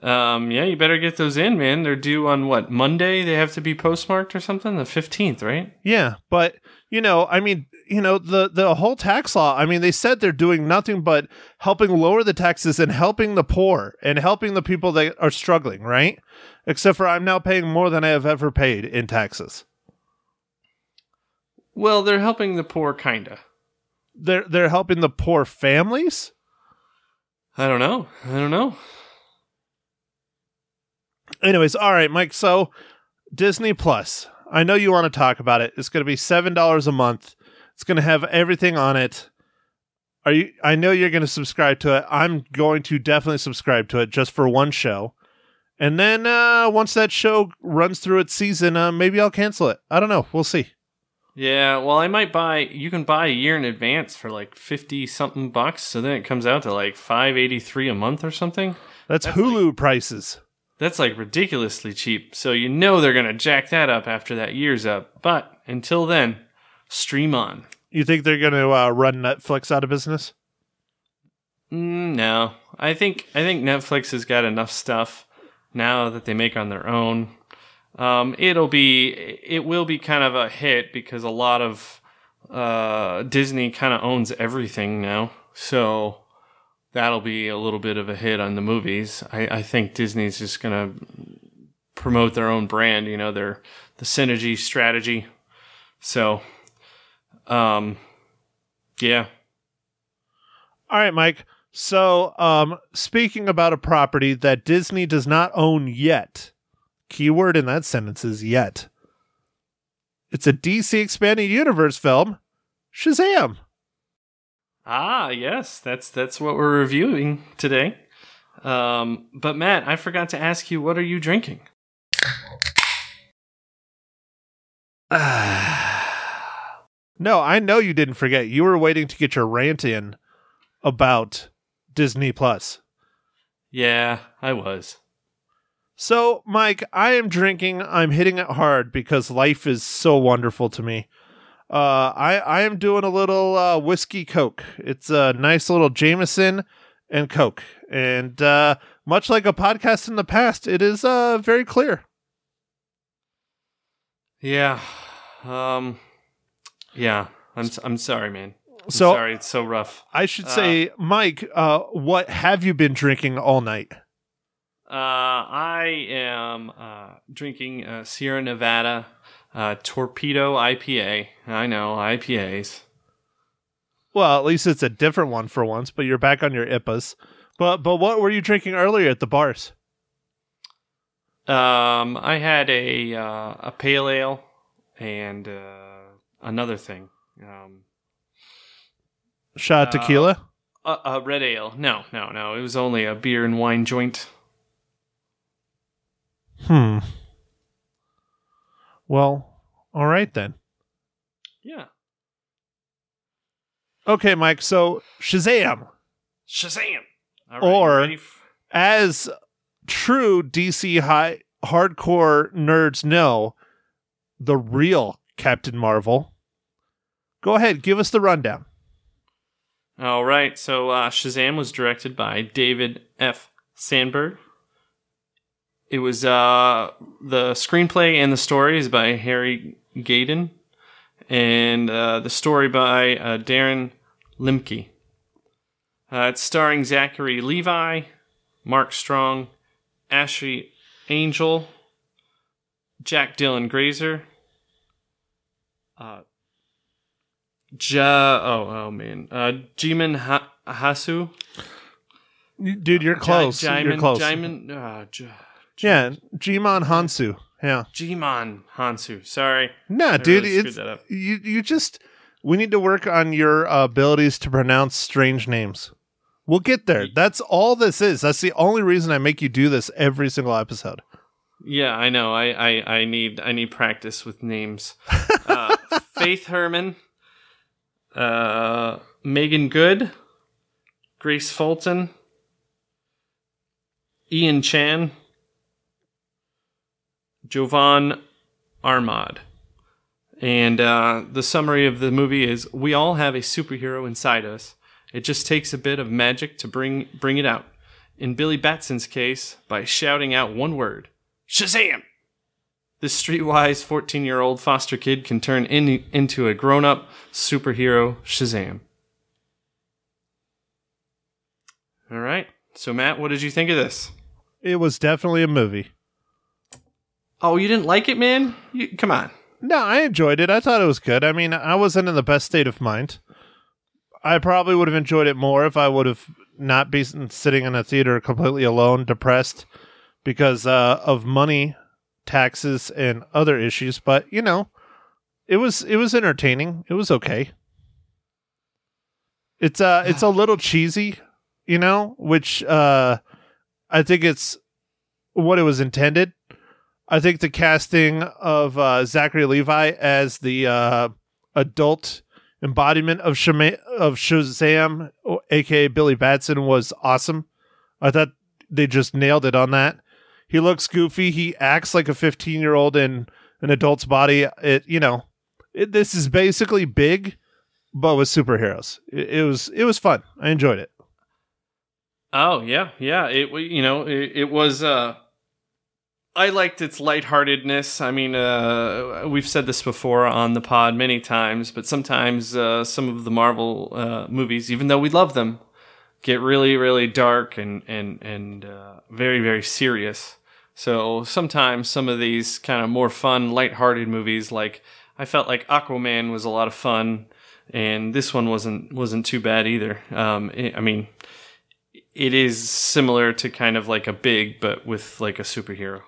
Um, 0.00 0.50
yeah, 0.50 0.64
you 0.64 0.76
better 0.76 0.98
get 0.98 1.16
those 1.16 1.36
in, 1.36 1.58
man. 1.58 1.82
They're 1.82 1.94
due 1.96 2.26
on 2.26 2.48
what 2.48 2.70
Monday? 2.70 3.24
They 3.24 3.34
have 3.34 3.52
to 3.52 3.60
be 3.60 3.74
postmarked 3.74 4.34
or 4.34 4.40
something. 4.40 4.76
The 4.76 4.84
fifteenth, 4.84 5.42
right? 5.42 5.72
Yeah, 5.84 6.14
but 6.30 6.56
you 6.90 7.00
know, 7.00 7.26
I 7.26 7.40
mean, 7.40 7.66
you 7.86 8.00
know, 8.00 8.18
the 8.18 8.48
the 8.48 8.76
whole 8.76 8.96
tax 8.96 9.36
law. 9.36 9.56
I 9.56 9.66
mean, 9.66 9.80
they 9.80 9.92
said 9.92 10.20
they're 10.20 10.32
doing 10.32 10.66
nothing 10.66 11.02
but 11.02 11.28
helping 11.58 11.90
lower 11.90 12.24
the 12.24 12.32
taxes 12.32 12.80
and 12.80 12.90
helping 12.90 13.34
the 13.34 13.44
poor 13.44 13.94
and 14.02 14.18
helping 14.18 14.54
the 14.54 14.62
people 14.62 14.92
that 14.92 15.14
are 15.20 15.30
struggling, 15.30 15.82
right? 15.82 16.18
Except 16.66 16.96
for 16.96 17.06
I'm 17.06 17.24
now 17.24 17.38
paying 17.38 17.66
more 17.66 17.90
than 17.90 18.02
I 18.02 18.08
have 18.08 18.26
ever 18.26 18.50
paid 18.50 18.84
in 18.84 19.06
taxes. 19.06 19.64
Well, 21.74 22.02
they're 22.02 22.20
helping 22.20 22.56
the 22.56 22.64
poor, 22.64 22.92
kinda. 22.92 23.38
They're 24.14 24.44
they're 24.48 24.68
helping 24.68 25.00
the 25.00 25.08
poor 25.08 25.44
families. 25.44 26.32
I 27.56 27.68
don't 27.68 27.80
know. 27.80 28.08
I 28.24 28.32
don't 28.32 28.50
know. 28.50 28.76
Anyways, 31.42 31.74
all 31.74 31.92
right, 31.92 32.10
Mike. 32.10 32.32
So 32.32 32.70
Disney 33.34 33.72
Plus. 33.72 34.28
I 34.50 34.64
know 34.64 34.74
you 34.74 34.92
want 34.92 35.10
to 35.10 35.18
talk 35.18 35.40
about 35.40 35.62
it. 35.62 35.72
It's 35.78 35.88
going 35.88 36.02
to 36.02 36.04
be 36.04 36.16
seven 36.16 36.52
dollars 36.52 36.86
a 36.86 36.92
month. 36.92 37.34
It's 37.74 37.84
going 37.84 37.96
to 37.96 38.02
have 38.02 38.24
everything 38.24 38.76
on 38.76 38.96
it. 38.96 39.30
Are 40.26 40.32
you? 40.32 40.52
I 40.62 40.76
know 40.76 40.90
you're 40.90 41.10
going 41.10 41.22
to 41.22 41.26
subscribe 41.26 41.78
to 41.80 41.96
it. 41.96 42.04
I'm 42.10 42.44
going 42.52 42.82
to 42.84 42.98
definitely 42.98 43.38
subscribe 43.38 43.88
to 43.88 43.98
it 44.00 44.10
just 44.10 44.30
for 44.30 44.46
one 44.48 44.70
show, 44.70 45.14
and 45.80 45.98
then 45.98 46.26
uh, 46.26 46.68
once 46.70 46.94
that 46.94 47.10
show 47.10 47.50
runs 47.62 47.98
through 47.98 48.20
its 48.20 48.34
season, 48.34 48.76
uh, 48.76 48.92
maybe 48.92 49.18
I'll 49.18 49.30
cancel 49.30 49.68
it. 49.68 49.78
I 49.90 50.00
don't 50.00 50.10
know. 50.10 50.26
We'll 50.32 50.44
see. 50.44 50.68
Yeah, 51.34 51.78
well, 51.78 51.96
I 51.96 52.08
might 52.08 52.30
buy. 52.30 52.58
You 52.58 52.90
can 52.90 53.04
buy 53.04 53.28
a 53.28 53.30
year 53.30 53.56
in 53.56 53.64
advance 53.64 54.14
for 54.14 54.30
like 54.30 54.54
fifty 54.54 55.06
something 55.06 55.50
bucks, 55.50 55.82
so 55.82 56.02
then 56.02 56.12
it 56.12 56.26
comes 56.26 56.46
out 56.46 56.62
to 56.64 56.74
like 56.74 56.94
five 56.94 57.38
eighty 57.38 57.58
three 57.58 57.88
a 57.88 57.94
month 57.94 58.22
or 58.22 58.30
something. 58.30 58.76
That's, 59.08 59.24
That's 59.24 59.38
Hulu 59.38 59.76
prices. 59.76 60.40
That's 60.82 60.98
like 60.98 61.16
ridiculously 61.16 61.92
cheap. 61.92 62.34
So 62.34 62.50
you 62.50 62.68
know 62.68 63.00
they're 63.00 63.12
gonna 63.12 63.32
jack 63.32 63.70
that 63.70 63.88
up 63.88 64.08
after 64.08 64.34
that 64.34 64.56
year's 64.56 64.84
up. 64.84 65.22
But 65.22 65.62
until 65.64 66.06
then, 66.06 66.38
stream 66.88 67.36
on. 67.36 67.66
You 67.92 68.04
think 68.04 68.24
they're 68.24 68.38
going 68.38 68.52
to 68.52 68.72
uh, 68.72 68.88
run 68.90 69.16
Netflix 69.16 69.70
out 69.70 69.84
of 69.84 69.90
business? 69.90 70.32
Mm, 71.70 72.16
no, 72.16 72.54
I 72.78 72.94
think 72.94 73.28
I 73.32 73.42
think 73.42 73.62
Netflix 73.62 74.10
has 74.10 74.24
got 74.24 74.44
enough 74.44 74.72
stuff 74.72 75.24
now 75.72 76.10
that 76.10 76.24
they 76.24 76.34
make 76.34 76.56
on 76.56 76.68
their 76.68 76.88
own. 76.88 77.28
Um, 77.96 78.34
it'll 78.38 78.66
be 78.66 79.10
it 79.10 79.64
will 79.64 79.84
be 79.84 79.98
kind 79.98 80.24
of 80.24 80.34
a 80.34 80.48
hit 80.48 80.92
because 80.92 81.22
a 81.22 81.30
lot 81.30 81.62
of 81.62 82.00
uh, 82.50 83.22
Disney 83.22 83.70
kind 83.70 83.94
of 83.94 84.02
owns 84.02 84.32
everything 84.32 85.00
now, 85.00 85.30
so 85.54 86.21
that'll 86.92 87.20
be 87.20 87.48
a 87.48 87.56
little 87.58 87.78
bit 87.78 87.96
of 87.96 88.08
a 88.08 88.16
hit 88.16 88.40
on 88.40 88.54
the 88.54 88.60
movies. 88.62 89.22
I, 89.32 89.46
I 89.58 89.62
think 89.62 89.94
Disney's 89.94 90.38
just 90.38 90.60
gonna 90.60 90.92
promote 91.94 92.34
their 92.34 92.48
own 92.50 92.66
brand, 92.66 93.06
you 93.06 93.16
know, 93.16 93.32
their 93.32 93.62
the 93.98 94.04
synergy 94.04 94.56
strategy. 94.58 95.26
So, 96.00 96.40
um, 97.46 97.96
yeah, 99.00 99.26
All 100.90 100.98
right, 100.98 101.14
Mike. 101.14 101.46
So, 101.72 102.34
um, 102.38 102.78
speaking 102.94 103.48
about 103.48 103.72
a 103.72 103.78
property 103.78 104.34
that 104.34 104.64
Disney 104.64 105.06
does 105.06 105.26
not 105.26 105.50
own 105.54 105.88
yet, 105.88 106.52
keyword 107.08 107.56
in 107.56 107.66
that 107.66 107.84
sentence 107.84 108.24
is 108.24 108.44
yet. 108.44 108.88
It's 110.30 110.46
a 110.46 110.52
DC 110.52 111.00
expanded 111.00 111.48
universe 111.50 111.96
film, 111.96 112.38
Shazam. 112.94 113.56
Ah, 114.84 115.28
yes, 115.30 115.78
that's 115.78 116.10
that's 116.10 116.40
what 116.40 116.56
we're 116.56 116.78
reviewing 116.78 117.44
today. 117.56 117.98
Um, 118.64 119.26
but 119.32 119.56
Matt, 119.56 119.86
I 119.86 119.96
forgot 119.96 120.28
to 120.30 120.38
ask 120.38 120.70
you, 120.70 120.80
what 120.80 120.98
are 120.98 121.02
you 121.02 121.20
drinking? 121.20 121.60
No, 127.18 127.40
I 127.40 127.60
know 127.60 127.78
you 127.78 127.94
didn't 127.94 128.14
forget. 128.14 128.48
You 128.48 128.64
were 128.64 128.76
waiting 128.76 129.06
to 129.06 129.16
get 129.16 129.36
your 129.36 129.46
rant 129.46 129.84
in 129.84 130.16
about 130.82 131.50
Disney 131.94 132.32
Plus. 132.32 132.80
Yeah, 133.70 134.18
I 134.40 134.52
was. 134.54 134.96
So, 135.94 136.42
Mike, 136.44 136.82
I 136.92 137.12
am 137.12 137.28
drinking. 137.28 137.80
I'm 137.80 138.10
hitting 138.10 138.38
it 138.38 138.48
hard 138.48 138.90
because 138.90 139.30
life 139.30 139.68
is 139.68 139.84
so 139.84 140.16
wonderful 140.16 140.68
to 140.70 140.82
me. 140.82 141.06
Uh, 141.72 142.12
I 142.14 142.36
I 142.44 142.60
am 142.62 142.76
doing 142.78 143.02
a 143.02 143.08
little 143.08 143.56
uh, 143.56 143.78
whiskey 143.78 144.26
Coke. 144.26 144.62
It's 144.76 145.08
a 145.08 145.32
nice 145.32 145.70
little 145.70 145.88
Jameson 145.88 146.64
and 147.08 147.30
Coke, 147.30 147.62
and 147.90 148.40
uh, 148.42 148.74
much 149.06 149.30
like 149.30 149.46
a 149.46 149.54
podcast 149.54 150.06
in 150.06 150.16
the 150.16 150.24
past, 150.24 150.68
it 150.68 150.82
is 150.82 151.02
uh 151.04 151.38
very 151.38 151.64
clear. 151.64 152.04
Yeah. 154.40 154.80
Um 155.44 155.98
yeah, 156.94 157.28
I'm 157.56 157.70
I'm 157.82 157.96
sorry, 157.96 158.28
man. 158.30 158.54
I'm 158.84 158.90
So 158.90 159.12
sorry, 159.12 159.34
it's 159.34 159.46
so 159.46 159.64
rough. 159.64 160.04
I 160.12 160.26
should 160.26 160.48
say, 160.48 160.90
Mike, 160.98 161.48
uh, 161.54 161.78
what 161.92 162.28
have 162.28 162.64
you 162.64 162.74
been 162.74 162.92
drinking 162.92 163.38
all 163.38 163.60
night? 163.62 163.92
Uh 164.90 164.92
I 165.48 166.06
am 166.10 166.70
uh 166.78 167.14
drinking 167.32 167.86
uh, 167.86 168.04
Sierra 168.04 168.42
Nevada 168.42 169.06
uh 169.54 169.76
Torpedo 169.82 170.56
IPA. 170.56 171.28
I 171.46 171.66
know, 171.66 171.96
IPAs. 171.96 172.80
Well, 174.14 174.38
at 174.38 174.44
least 174.44 174.66
it's 174.66 174.82
a 174.82 174.88
different 174.90 175.30
one 175.30 175.48
for 175.48 175.64
once. 175.64 175.90
But 175.90 176.04
you're 176.04 176.18
back 176.18 176.42
on 176.42 176.52
your 176.52 176.66
IPAs. 176.66 177.16
But 177.58 177.78
but 177.78 177.96
what 177.96 178.20
were 178.20 178.30
you 178.30 178.40
drinking 178.40 178.74
earlier 178.74 179.10
at 179.10 179.20
the 179.20 179.26
bars? 179.26 179.72
Um 181.46 182.16
I 182.16 182.38
had 182.38 182.70
a 182.70 183.14
uh, 183.14 183.54
a 183.60 183.74
pale 183.76 184.08
ale 184.08 184.44
and 184.98 185.48
uh 185.48 185.98
another 186.40 186.76
thing. 186.76 187.08
Um 187.42 187.80
Shot 189.56 189.88
Uh, 189.88 189.90
tequila. 190.00 190.46
a, 190.84 190.96
a 191.04 191.20
red 191.20 191.42
ale. 191.42 191.74
No, 191.76 192.04
no, 192.12 192.30
no. 192.30 192.54
It 192.54 192.62
was 192.62 192.74
only 192.76 193.04
a 193.04 193.14
beer 193.14 193.44
and 193.44 193.58
wine 193.58 193.84
joint. 193.84 194.28
Hmm. 196.66 196.98
Well, 199.12 199.60
all 199.92 200.06
right 200.06 200.32
then. 200.32 200.54
Yeah. 201.62 201.84
Okay, 204.08 204.34
Mike. 204.34 204.62
So 204.62 205.02
Shazam, 205.20 205.86
Shazam. 206.48 207.00
All 207.50 207.60
right, 207.60 207.62
Or- 207.62 207.96
ready 207.98 208.14
f- 208.14 208.42
as 208.70 209.28
true 209.86 210.42
DC 210.42 211.00
high 211.00 211.40
hardcore 211.62 212.54
nerds 212.54 213.04
know, 213.04 213.54
the 214.40 214.56
real 214.56 215.20
Captain 215.36 215.76
Marvel. 215.76 216.32
Go 217.42 217.56
ahead, 217.56 217.82
give 217.82 217.98
us 217.98 218.08
the 218.08 218.20
rundown. 218.20 218.64
All 220.00 220.24
right. 220.24 220.58
So 220.58 220.88
uh, 220.88 221.10
Shazam 221.10 221.56
was 221.58 221.70
directed 221.70 222.16
by 222.16 222.40
David 222.40 223.02
F. 223.18 223.50
Sandberg. 223.74 224.38
It 225.92 225.98
was 225.98 226.24
uh, 226.24 226.90
the 227.20 227.52
screenplay 227.52 228.14
and 228.14 228.32
the 228.32 228.38
story 228.38 228.78
is 228.78 228.88
by 228.88 229.08
Harry 229.16 229.76
Gayden, 229.94 230.48
and 231.28 231.90
uh, 231.90 232.20
the 232.20 232.30
story 232.30 232.66
by 232.70 233.16
uh, 233.18 233.36
Darren 233.36 233.90
Lemke. 234.40 234.88
Uh, 236.10 236.30
it's 236.30 236.40
starring 236.40 236.84
Zachary 236.84 237.42
Levi, 237.42 238.02
Mark 238.64 238.92
Strong, 238.92 239.48
Ashley 240.10 240.70
Angel, 241.10 241.68
Jack 243.02 243.36
Dylan 243.36 243.68
Grazer, 243.68 244.22
uh, 245.98 246.20
ja, 247.78 248.40
oh 248.42 248.86
oh 248.86 248.90
man, 248.90 249.28
uh, 249.30 249.52
Jimin 249.76 250.16
ha- 250.16 250.52
Hasu, 250.66 251.28
Dude, 252.58 253.02
you're 253.02 253.16
close. 253.16 253.60
J- 253.60 253.82
you're 253.82 253.98
close. 253.98 254.20
Jaimin, 254.20 254.70
uh, 254.70 255.04
J- 255.10 255.28
yeah, 255.80 256.10
Djimon 256.36 256.84
Hounsou. 256.84 257.36
Yeah. 257.62 257.84
Djimon 257.94 258.62
Hounsou. 258.76 259.24
Sorry, 259.26 259.70
Nah, 259.88 260.12
I 260.12 260.16
dude, 260.16 260.42
really 260.44 260.56
it's 260.56 260.76
that 260.76 260.88
up. 260.88 261.04
you. 261.08 261.36
You 261.42 261.62
just 261.62 261.98
we 262.42 262.56
need 262.56 262.70
to 262.72 262.80
work 262.80 263.06
on 263.06 263.32
your 263.32 263.68
uh, 263.68 263.84
abilities 263.84 264.38
to 264.40 264.50
pronounce 264.50 264.96
strange 264.96 265.46
names. 265.46 265.92
We'll 266.44 266.58
get 266.60 266.86
there. 266.86 267.06
That's 267.14 267.40
all 267.40 267.76
this 267.76 268.00
is. 268.00 268.22
That's 268.22 268.40
the 268.40 268.52
only 268.54 268.82
reason 268.82 269.12
I 269.12 269.18
make 269.18 269.40
you 269.40 269.48
do 269.48 269.68
this 269.68 269.90
every 269.96 270.28
single 270.28 270.56
episode. 270.56 271.00
Yeah, 271.64 271.94
I 271.96 272.08
know. 272.08 272.34
I, 272.34 272.46
I, 272.50 272.94
I 272.96 273.04
need 273.04 273.38
I 273.38 273.52
need 273.52 273.70
practice 273.70 274.24
with 274.24 274.42
names. 274.42 274.94
Uh, 275.44 275.76
Faith 276.16 276.46
Herman, 276.46 276.94
uh, 278.14 278.98
Meagan 279.24 279.68
Good, 279.68 280.10
Grace 281.18 281.50
Fulton, 281.50 282.10
Ian 284.30 284.62
Chen, 284.62 285.10
Jovan 287.52 288.18
Armand. 288.82 289.40
And 290.40 290.80
uh, 290.80 291.24
the 291.30 291.42
summary 291.42 291.86
of 291.86 292.00
the 292.00 292.10
movie 292.10 292.50
is: 292.50 292.72
We 292.72 292.94
all 292.94 293.16
have 293.16 293.34
a 293.34 293.40
superhero 293.40 294.06
inside 294.06 294.46
us. 294.46 294.74
It 295.12 295.20
just 295.20 295.46
takes 295.46 295.74
a 295.74 295.78
bit 295.78 295.98
of 295.98 296.10
magic 296.10 296.56
to 296.58 296.68
bring 296.68 297.10
bring 297.20 297.36
it 297.36 297.44
out. 297.44 297.66
In 298.16 298.34
Billy 298.34 298.56
Batson's 298.56 299.06
case, 299.06 299.58
by 299.68 299.84
shouting 299.84 300.32
out 300.32 300.54
one 300.54 300.76
word, 300.76 301.08
Shazam! 301.46 302.02
This 303.00 303.22
streetwise 303.22 303.84
14 303.84 304.24
year 304.24 304.40
old 304.40 304.58
foster 304.58 304.96
kid 304.96 305.22
can 305.22 305.38
turn 305.38 305.66
in, 305.66 306.04
into 306.10 306.48
a 306.48 306.54
grown 306.54 306.86
up 306.86 307.06
superhero 307.34 308.16
Shazam. 308.24 308.80
All 312.10 312.20
right. 312.20 312.46
So, 312.74 312.94
Matt, 312.94 313.20
what 313.20 313.28
did 313.28 313.42
you 313.42 313.50
think 313.50 313.68
of 313.68 313.76
this? 313.76 314.10
It 314.62 314.76
was 314.76 314.98
definitely 314.98 315.42
a 315.42 315.48
movie. 315.48 315.88
Oh, 317.42 317.56
you 317.56 317.66
didn't 317.66 317.86
like 317.86 318.08
it, 318.08 318.16
man? 318.16 318.54
You, 318.72 318.96
come 318.96 319.10
on. 319.10 319.30
No, 319.60 319.76
I 319.76 320.02
enjoyed 320.02 320.40
it. 320.40 320.48
I 320.48 320.60
thought 320.60 320.80
it 320.80 320.86
was 320.86 321.00
good. 321.00 321.24
I 321.24 321.32
mean, 321.32 321.52
I 321.52 321.74
wasn't 321.74 322.08
in 322.08 322.14
the 322.14 322.22
best 322.22 322.46
state 322.46 322.66
of 322.66 322.80
mind. 322.80 323.18
I 324.24 324.38
probably 324.38 324.76
would 324.76 324.88
have 324.88 324.96
enjoyed 324.96 325.26
it 325.26 325.36
more 325.36 325.66
if 325.66 325.76
I 325.76 325.88
would 325.88 326.06
have 326.06 326.26
not 326.56 326.90
been 326.90 327.30
sitting 327.30 327.64
in 327.64 327.74
a 327.74 327.82
theater 327.82 328.20
completely 328.20 328.62
alone, 328.62 329.04
depressed 329.04 329.66
because 330.24 330.66
uh, 330.66 331.00
of 331.04 331.24
money, 331.24 331.74
taxes, 332.26 332.90
and 332.90 333.24
other 333.34 333.58
issues. 333.58 333.98
But 333.98 334.32
you 334.32 334.42
know, 334.42 334.68
it 335.48 335.56
was 335.56 335.82
it 335.82 335.96
was 335.96 336.14
entertaining. 336.14 336.84
It 336.88 336.94
was 336.94 337.10
okay. 337.10 337.50
It's 339.58 339.80
uh 339.80 340.04
it's 340.06 340.22
a 340.22 340.28
little 340.28 340.56
cheesy, 340.56 341.18
you 341.66 341.78
know, 341.78 342.14
which 342.18 342.62
uh 342.64 343.18
I 343.90 344.02
think 344.02 344.24
it's 344.24 344.56
what 345.34 345.58
it 345.58 345.62
was 345.62 345.80
intended. 345.80 346.32
I 347.12 347.20
think 347.20 347.40
the 347.40 347.50
casting 347.50 348.22
of 348.22 348.78
uh, 348.78 349.04
Zachary 349.04 349.44
Levi 349.44 349.90
as 349.90 350.38
the 350.38 350.66
uh, 350.66 351.08
adult 351.54 352.22
embodiment 352.62 353.20
of 353.20 353.32
of 353.34 354.14
Shazam, 354.14 355.10
aka 355.50 355.88
Billy 355.88 356.14
Batson, 356.14 356.64
was 356.64 356.90
awesome. 357.02 357.44
I 358.00 358.12
thought 358.12 358.30
they 358.70 358.86
just 358.86 359.14
nailed 359.14 359.44
it 359.44 359.54
on 359.54 359.72
that. 359.72 359.98
He 360.48 360.58
looks 360.58 360.86
goofy. 360.86 361.30
He 361.30 361.54
acts 361.56 361.92
like 361.92 362.08
a 362.08 362.14
15 362.14 362.58
year 362.58 362.72
old 362.72 362.96
in 362.96 363.26
an 363.60 363.68
adult's 363.68 364.06
body. 364.06 364.46
It 364.62 364.84
you 364.86 364.98
know, 364.98 365.24
it, 365.74 365.92
this 365.92 366.14
is 366.14 366.30
basically 366.30 366.86
big, 366.86 367.36
but 367.92 368.16
with 368.16 368.28
superheroes. 368.28 369.00
It, 369.12 369.28
it 369.28 369.44
was 369.44 369.68
it 369.68 369.84
was 369.84 369.98
fun. 369.98 370.22
I 370.40 370.48
enjoyed 370.48 370.78
it. 370.78 370.90
Oh 372.32 372.62
yeah, 372.62 372.92
yeah. 372.98 373.28
It 373.28 373.50
you 373.50 373.82
know 373.82 374.06
it, 374.08 374.32
it 374.34 374.50
was. 374.50 374.82
uh 374.82 375.16
I 376.34 376.48
liked 376.48 376.80
its 376.80 376.98
lightheartedness. 376.98 378.00
I 378.00 378.10
mean, 378.10 378.34
uh, 378.34 379.24
we've 379.26 379.46
said 379.46 379.66
this 379.66 379.82
before 379.82 380.26
on 380.26 380.54
the 380.54 380.62
pod 380.62 380.94
many 380.94 381.20
times, 381.20 381.70
but 381.70 381.86
sometimes 381.86 382.56
uh, 382.56 382.84
some 382.84 383.10
of 383.10 383.24
the 383.24 383.30
Marvel 383.30 383.92
uh, 383.92 384.26
movies, 384.28 384.72
even 384.72 384.86
though 384.86 384.98
we 384.98 385.10
love 385.10 385.34
them, 385.34 385.60
get 386.22 386.40
really, 386.40 386.76
really 386.76 387.06
dark 387.06 387.58
and 387.58 387.82
and 387.86 388.22
and 388.22 388.64
uh, 388.64 389.00
very, 389.10 389.40
very 389.40 389.62
serious. 389.62 390.36
So 390.74 391.22
sometimes 391.24 391.90
some 391.90 392.08
of 392.08 392.18
these 392.18 392.58
kind 392.58 392.82
of 392.82 392.88
more 392.88 393.10
fun, 393.10 393.52
lighthearted 393.52 394.08
movies, 394.08 394.50
like 394.50 394.82
I 395.18 395.26
felt 395.26 395.48
like 395.48 395.66
Aquaman 395.66 396.32
was 396.32 396.46
a 396.46 396.50
lot 396.50 396.66
of 396.66 396.72
fun, 396.72 397.26
and 397.68 398.14
this 398.14 398.32
one 398.32 398.48
wasn't 398.48 398.90
wasn't 398.94 399.26
too 399.26 399.40
bad 399.40 399.66
either. 399.66 400.00
Um, 400.10 400.50
I 400.56 400.80
mean, 400.80 401.08
it 402.14 402.32
is 402.32 402.70
similar 402.70 403.34
to 403.34 403.50
kind 403.50 403.76
of 403.76 403.86
like 403.86 404.06
a 404.06 404.14
big, 404.14 404.60
but 404.60 404.86
with 404.86 405.20
like 405.20 405.38
a 405.38 405.42
superhero 405.42 406.00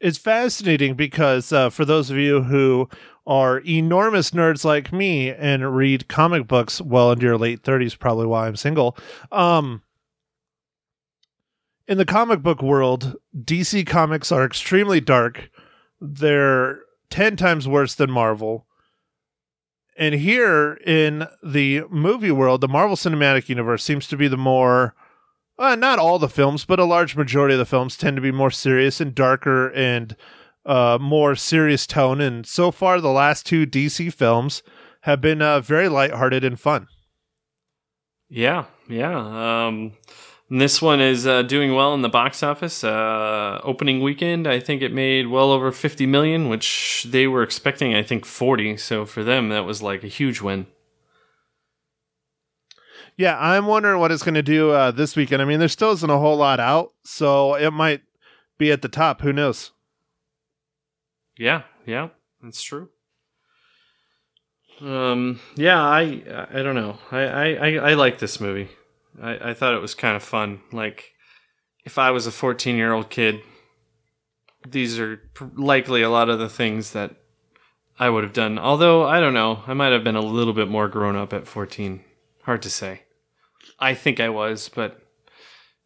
it's 0.00 0.18
fascinating 0.18 0.94
because 0.94 1.52
uh, 1.52 1.70
for 1.70 1.84
those 1.84 2.10
of 2.10 2.16
you 2.16 2.42
who 2.42 2.88
are 3.26 3.60
enormous 3.66 4.30
nerds 4.30 4.64
like 4.64 4.92
me 4.92 5.30
and 5.30 5.74
read 5.74 6.08
comic 6.08 6.46
books 6.46 6.80
well 6.80 7.12
into 7.12 7.26
your 7.26 7.38
late 7.38 7.62
30s 7.62 7.98
probably 7.98 8.26
why 8.26 8.46
i'm 8.46 8.56
single 8.56 8.96
um, 9.32 9.82
in 11.88 11.98
the 11.98 12.04
comic 12.04 12.42
book 12.42 12.62
world 12.62 13.16
dc 13.36 13.86
comics 13.86 14.32
are 14.32 14.44
extremely 14.44 15.00
dark. 15.00 15.50
They're 16.00 16.80
10 17.10 17.36
times 17.36 17.68
worse 17.68 17.94
than 17.94 18.10
marvel. 18.10 18.66
And 19.96 20.14
here 20.14 20.74
in 20.84 21.26
the 21.42 21.82
movie 21.88 22.30
world 22.30 22.60
the 22.60 22.68
marvel 22.68 22.96
cinematic 22.96 23.48
universe 23.48 23.82
seems 23.84 24.06
to 24.08 24.16
be 24.16 24.28
the 24.28 24.36
more 24.36 24.94
uh, 25.58 25.74
not 25.74 25.98
all 25.98 26.18
the 26.18 26.28
films, 26.28 26.64
but 26.64 26.78
a 26.78 26.84
large 26.84 27.16
majority 27.16 27.54
of 27.54 27.58
the 27.58 27.64
films 27.64 27.96
tend 27.96 28.16
to 28.16 28.22
be 28.22 28.32
more 28.32 28.50
serious 28.50 29.00
and 29.00 29.14
darker 29.14 29.70
and 29.70 30.16
uh, 30.64 30.98
more 31.00 31.34
serious 31.34 31.86
tone. 31.86 32.20
And 32.20 32.46
so 32.46 32.70
far, 32.70 33.00
the 33.00 33.10
last 33.10 33.46
two 33.46 33.66
DC 33.66 34.12
films 34.12 34.62
have 35.02 35.20
been 35.20 35.40
uh, 35.40 35.60
very 35.60 35.88
lighthearted 35.88 36.44
and 36.44 36.58
fun. 36.58 36.88
Yeah, 38.28 38.64
yeah. 38.88 39.66
Um, 39.66 39.92
this 40.50 40.82
one 40.82 41.00
is 41.00 41.26
uh, 41.26 41.42
doing 41.42 41.74
well 41.74 41.94
in 41.94 42.02
the 42.02 42.08
box 42.08 42.42
office. 42.42 42.84
Uh, 42.84 43.60
opening 43.62 44.00
weekend, 44.00 44.46
I 44.46 44.60
think 44.60 44.82
it 44.82 44.92
made 44.92 45.28
well 45.28 45.50
over 45.50 45.72
50 45.72 46.06
million, 46.06 46.48
which 46.48 47.06
they 47.08 47.26
were 47.26 47.42
expecting, 47.42 47.94
I 47.94 48.02
think, 48.02 48.24
40. 48.24 48.76
So 48.76 49.06
for 49.06 49.24
them, 49.24 49.48
that 49.48 49.64
was 49.64 49.82
like 49.82 50.04
a 50.04 50.08
huge 50.08 50.40
win. 50.40 50.66
Yeah, 53.16 53.38
I'm 53.38 53.66
wondering 53.66 53.98
what 53.98 54.12
it's 54.12 54.22
going 54.22 54.34
to 54.34 54.42
do 54.42 54.70
uh, 54.72 54.90
this 54.90 55.16
weekend. 55.16 55.40
I 55.40 55.46
mean, 55.46 55.58
there 55.58 55.68
still 55.68 55.92
isn't 55.92 56.10
a 56.10 56.18
whole 56.18 56.36
lot 56.36 56.60
out, 56.60 56.92
so 57.02 57.54
it 57.54 57.70
might 57.70 58.02
be 58.58 58.70
at 58.70 58.82
the 58.82 58.88
top. 58.88 59.22
Who 59.22 59.32
knows? 59.32 59.72
Yeah, 61.38 61.62
yeah, 61.86 62.08
that's 62.42 62.62
true. 62.62 62.90
Um, 64.80 65.40
yeah, 65.54 65.80
I 65.80 66.22
I 66.52 66.62
don't 66.62 66.74
know. 66.74 66.98
I 67.10 67.22
I 67.22 67.74
I, 67.76 67.94
like 67.94 68.18
this 68.18 68.40
movie. 68.40 68.68
I 69.20 69.50
I 69.50 69.54
thought 69.54 69.74
it 69.74 69.80
was 69.80 69.94
kind 69.94 70.16
of 70.16 70.22
fun. 70.22 70.60
Like, 70.70 71.12
if 71.86 71.98
I 71.98 72.10
was 72.10 72.26
a 72.26 72.32
14 72.32 72.76
year 72.76 72.92
old 72.92 73.08
kid, 73.08 73.40
these 74.68 74.98
are 74.98 75.22
likely 75.54 76.02
a 76.02 76.10
lot 76.10 76.28
of 76.28 76.38
the 76.38 76.50
things 76.50 76.92
that 76.92 77.16
I 77.98 78.10
would 78.10 78.24
have 78.24 78.34
done. 78.34 78.58
Although 78.58 79.06
I 79.06 79.20
don't 79.20 79.34
know, 79.34 79.62
I 79.66 79.72
might 79.72 79.92
have 79.92 80.04
been 80.04 80.16
a 80.16 80.20
little 80.20 80.52
bit 80.52 80.68
more 80.68 80.88
grown 80.88 81.16
up 81.16 81.32
at 81.32 81.46
14. 81.46 82.04
Hard 82.42 82.60
to 82.62 82.70
say. 82.70 83.05
I 83.78 83.94
think 83.94 84.20
I 84.20 84.28
was, 84.28 84.68
but 84.68 85.00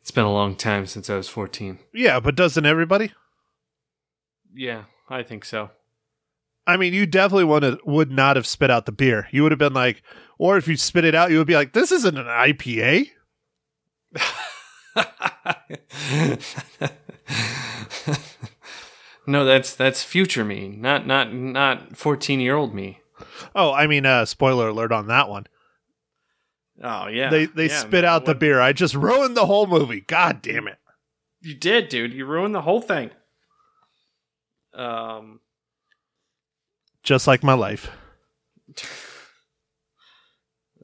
it's 0.00 0.10
been 0.10 0.24
a 0.24 0.32
long 0.32 0.56
time 0.56 0.86
since 0.86 1.10
I 1.10 1.16
was 1.16 1.28
14. 1.28 1.78
Yeah, 1.92 2.20
but 2.20 2.36
doesn't 2.36 2.66
everybody? 2.66 3.12
Yeah, 4.54 4.84
I 5.08 5.22
think 5.22 5.44
so. 5.44 5.70
I 6.66 6.76
mean, 6.76 6.94
you 6.94 7.06
definitely 7.06 7.44
would 7.44 7.78
would 7.84 8.10
not 8.10 8.36
have 8.36 8.46
spit 8.46 8.70
out 8.70 8.86
the 8.86 8.92
beer. 8.92 9.28
You 9.32 9.42
would 9.42 9.52
have 9.52 9.58
been 9.58 9.74
like, 9.74 10.02
or 10.38 10.56
if 10.56 10.68
you 10.68 10.76
spit 10.76 11.04
it 11.04 11.14
out, 11.14 11.30
you 11.30 11.38
would 11.38 11.46
be 11.46 11.56
like, 11.56 11.72
"This 11.72 11.90
isn't 11.90 12.18
an 12.18 12.26
IPA." 12.26 13.08
no, 19.26 19.44
that's 19.44 19.74
that's 19.74 20.04
future 20.04 20.44
me, 20.44 20.68
not 20.68 21.06
not 21.06 21.32
not 21.32 21.96
fourteen 21.96 22.40
year 22.40 22.56
old 22.56 22.74
me. 22.74 23.00
Oh, 23.54 23.72
I 23.72 23.86
mean, 23.86 24.06
uh, 24.06 24.24
spoiler 24.24 24.68
alert 24.68 24.92
on 24.92 25.08
that 25.08 25.28
one. 25.28 25.46
Oh 26.82 27.08
yeah. 27.08 27.30
They 27.30 27.46
they 27.46 27.68
yeah, 27.68 27.78
spit 27.78 28.04
out 28.04 28.24
the 28.24 28.34
beer. 28.34 28.60
I 28.60 28.72
just 28.72 28.94
ruined 28.94 29.36
the 29.36 29.46
whole 29.46 29.66
movie. 29.66 30.00
God 30.00 30.42
damn 30.42 30.68
it. 30.68 30.78
You 31.42 31.54
did, 31.54 31.88
dude. 31.88 32.12
You 32.12 32.26
ruined 32.26 32.54
the 32.54 32.62
whole 32.62 32.80
thing. 32.80 33.10
Um 34.74 35.40
just 37.02 37.26
like 37.26 37.42
my 37.42 37.54
life. 37.54 37.90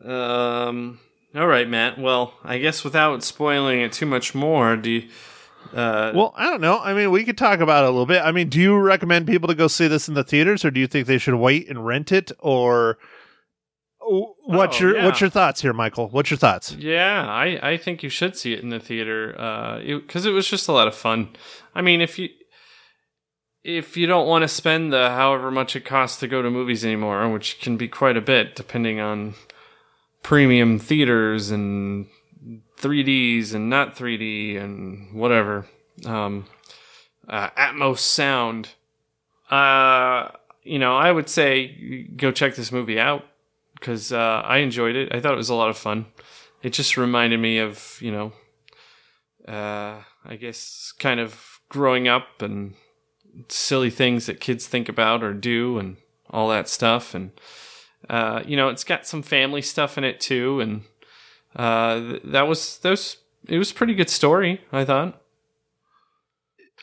um 0.04 1.00
all 1.34 1.46
right, 1.46 1.68
Matt. 1.68 1.98
Well, 1.98 2.34
I 2.42 2.58
guess 2.58 2.82
without 2.82 3.22
spoiling 3.22 3.80
it 3.80 3.92
too 3.92 4.06
much 4.06 4.34
more, 4.34 4.76
do 4.76 4.90
you 4.90 5.08
uh, 5.74 6.12
well, 6.14 6.32
I 6.36 6.48
don't 6.48 6.60
know. 6.60 6.78
I 6.78 6.94
mean, 6.94 7.10
we 7.10 7.24
could 7.24 7.38
talk 7.38 7.60
about 7.60 7.84
it 7.84 7.88
a 7.88 7.90
little 7.90 8.06
bit. 8.06 8.22
I 8.22 8.32
mean, 8.32 8.48
do 8.48 8.60
you 8.60 8.76
recommend 8.76 9.26
people 9.26 9.48
to 9.48 9.54
go 9.54 9.66
see 9.66 9.88
this 9.88 10.08
in 10.08 10.14
the 10.14 10.24
theaters, 10.24 10.64
or 10.64 10.70
do 10.70 10.80
you 10.80 10.86
think 10.86 11.06
they 11.06 11.18
should 11.18 11.34
wait 11.34 11.68
and 11.68 11.84
rent 11.84 12.12
it, 12.12 12.30
or 12.38 12.98
what's 14.06 14.80
oh, 14.80 14.84
your 14.84 14.96
yeah. 14.96 15.04
what's 15.04 15.20
your 15.20 15.30
thoughts 15.30 15.60
here, 15.60 15.72
Michael? 15.72 16.08
What's 16.08 16.30
your 16.30 16.38
thoughts? 16.38 16.72
Yeah, 16.72 17.26
I 17.28 17.58
I 17.62 17.76
think 17.76 18.02
you 18.02 18.08
should 18.08 18.36
see 18.36 18.52
it 18.52 18.60
in 18.60 18.70
the 18.70 18.80
theater 18.80 19.32
because 20.02 20.26
uh, 20.26 20.28
it, 20.28 20.32
it 20.32 20.34
was 20.34 20.48
just 20.48 20.68
a 20.68 20.72
lot 20.72 20.88
of 20.88 20.94
fun. 20.94 21.30
I 21.74 21.82
mean, 21.82 22.00
if 22.00 22.18
you 22.18 22.28
if 23.64 23.96
you 23.96 24.06
don't 24.06 24.28
want 24.28 24.42
to 24.42 24.48
spend 24.48 24.92
the 24.92 25.10
however 25.10 25.50
much 25.50 25.74
it 25.74 25.84
costs 25.84 26.20
to 26.20 26.28
go 26.28 26.40
to 26.40 26.50
movies 26.50 26.84
anymore, 26.84 27.28
which 27.28 27.60
can 27.60 27.76
be 27.76 27.88
quite 27.88 28.16
a 28.16 28.20
bit 28.20 28.54
depending 28.54 29.00
on 29.00 29.34
premium 30.22 30.78
theaters 30.78 31.50
and 31.50 32.06
3Ds 32.78 33.54
and 33.54 33.68
not 33.68 33.96
3D 33.96 34.56
and 34.62 35.12
whatever, 35.12 35.66
um, 36.04 36.46
uh, 37.28 37.50
Atmos 37.50 37.98
sound. 37.98 38.70
Uh, 39.50 40.28
you 40.62 40.78
know, 40.78 40.96
I 40.96 41.10
would 41.10 41.28
say 41.28 42.08
go 42.16 42.30
check 42.30 42.54
this 42.54 42.70
movie 42.70 43.00
out 43.00 43.24
because 43.78 44.12
uh, 44.12 44.42
I 44.44 44.58
enjoyed 44.58 44.96
it. 44.96 45.14
I 45.14 45.20
thought 45.20 45.34
it 45.34 45.38
was 45.38 45.50
a 45.50 45.54
lot 45.54 45.70
of 45.70 45.78
fun. 45.78 46.06
It 46.62 46.70
just 46.72 46.96
reminded 46.96 47.40
me 47.40 47.58
of 47.58 47.98
you 48.00 48.10
know, 48.10 48.32
uh, 49.46 50.02
I 50.24 50.36
guess 50.36 50.92
kind 50.98 51.20
of 51.20 51.60
growing 51.68 52.08
up 52.08 52.42
and 52.42 52.74
silly 53.48 53.90
things 53.90 54.26
that 54.26 54.40
kids 54.40 54.66
think 54.66 54.88
about 54.88 55.22
or 55.22 55.32
do 55.32 55.78
and 55.78 55.96
all 56.30 56.48
that 56.48 56.68
stuff. 56.68 57.14
And 57.14 57.32
uh, 58.08 58.42
you 58.46 58.56
know, 58.56 58.68
it's 58.68 58.84
got 58.84 59.06
some 59.06 59.22
family 59.22 59.62
stuff 59.62 59.98
in 59.98 60.04
it 60.04 60.20
too. 60.20 60.60
And 60.60 60.82
uh, 61.54 62.18
that 62.24 62.48
was 62.48 62.78
that 62.78 62.90
was 62.90 63.18
it 63.48 63.58
was 63.58 63.72
pretty 63.72 63.94
good 63.94 64.10
story. 64.10 64.60
I 64.72 64.84
thought. 64.84 65.22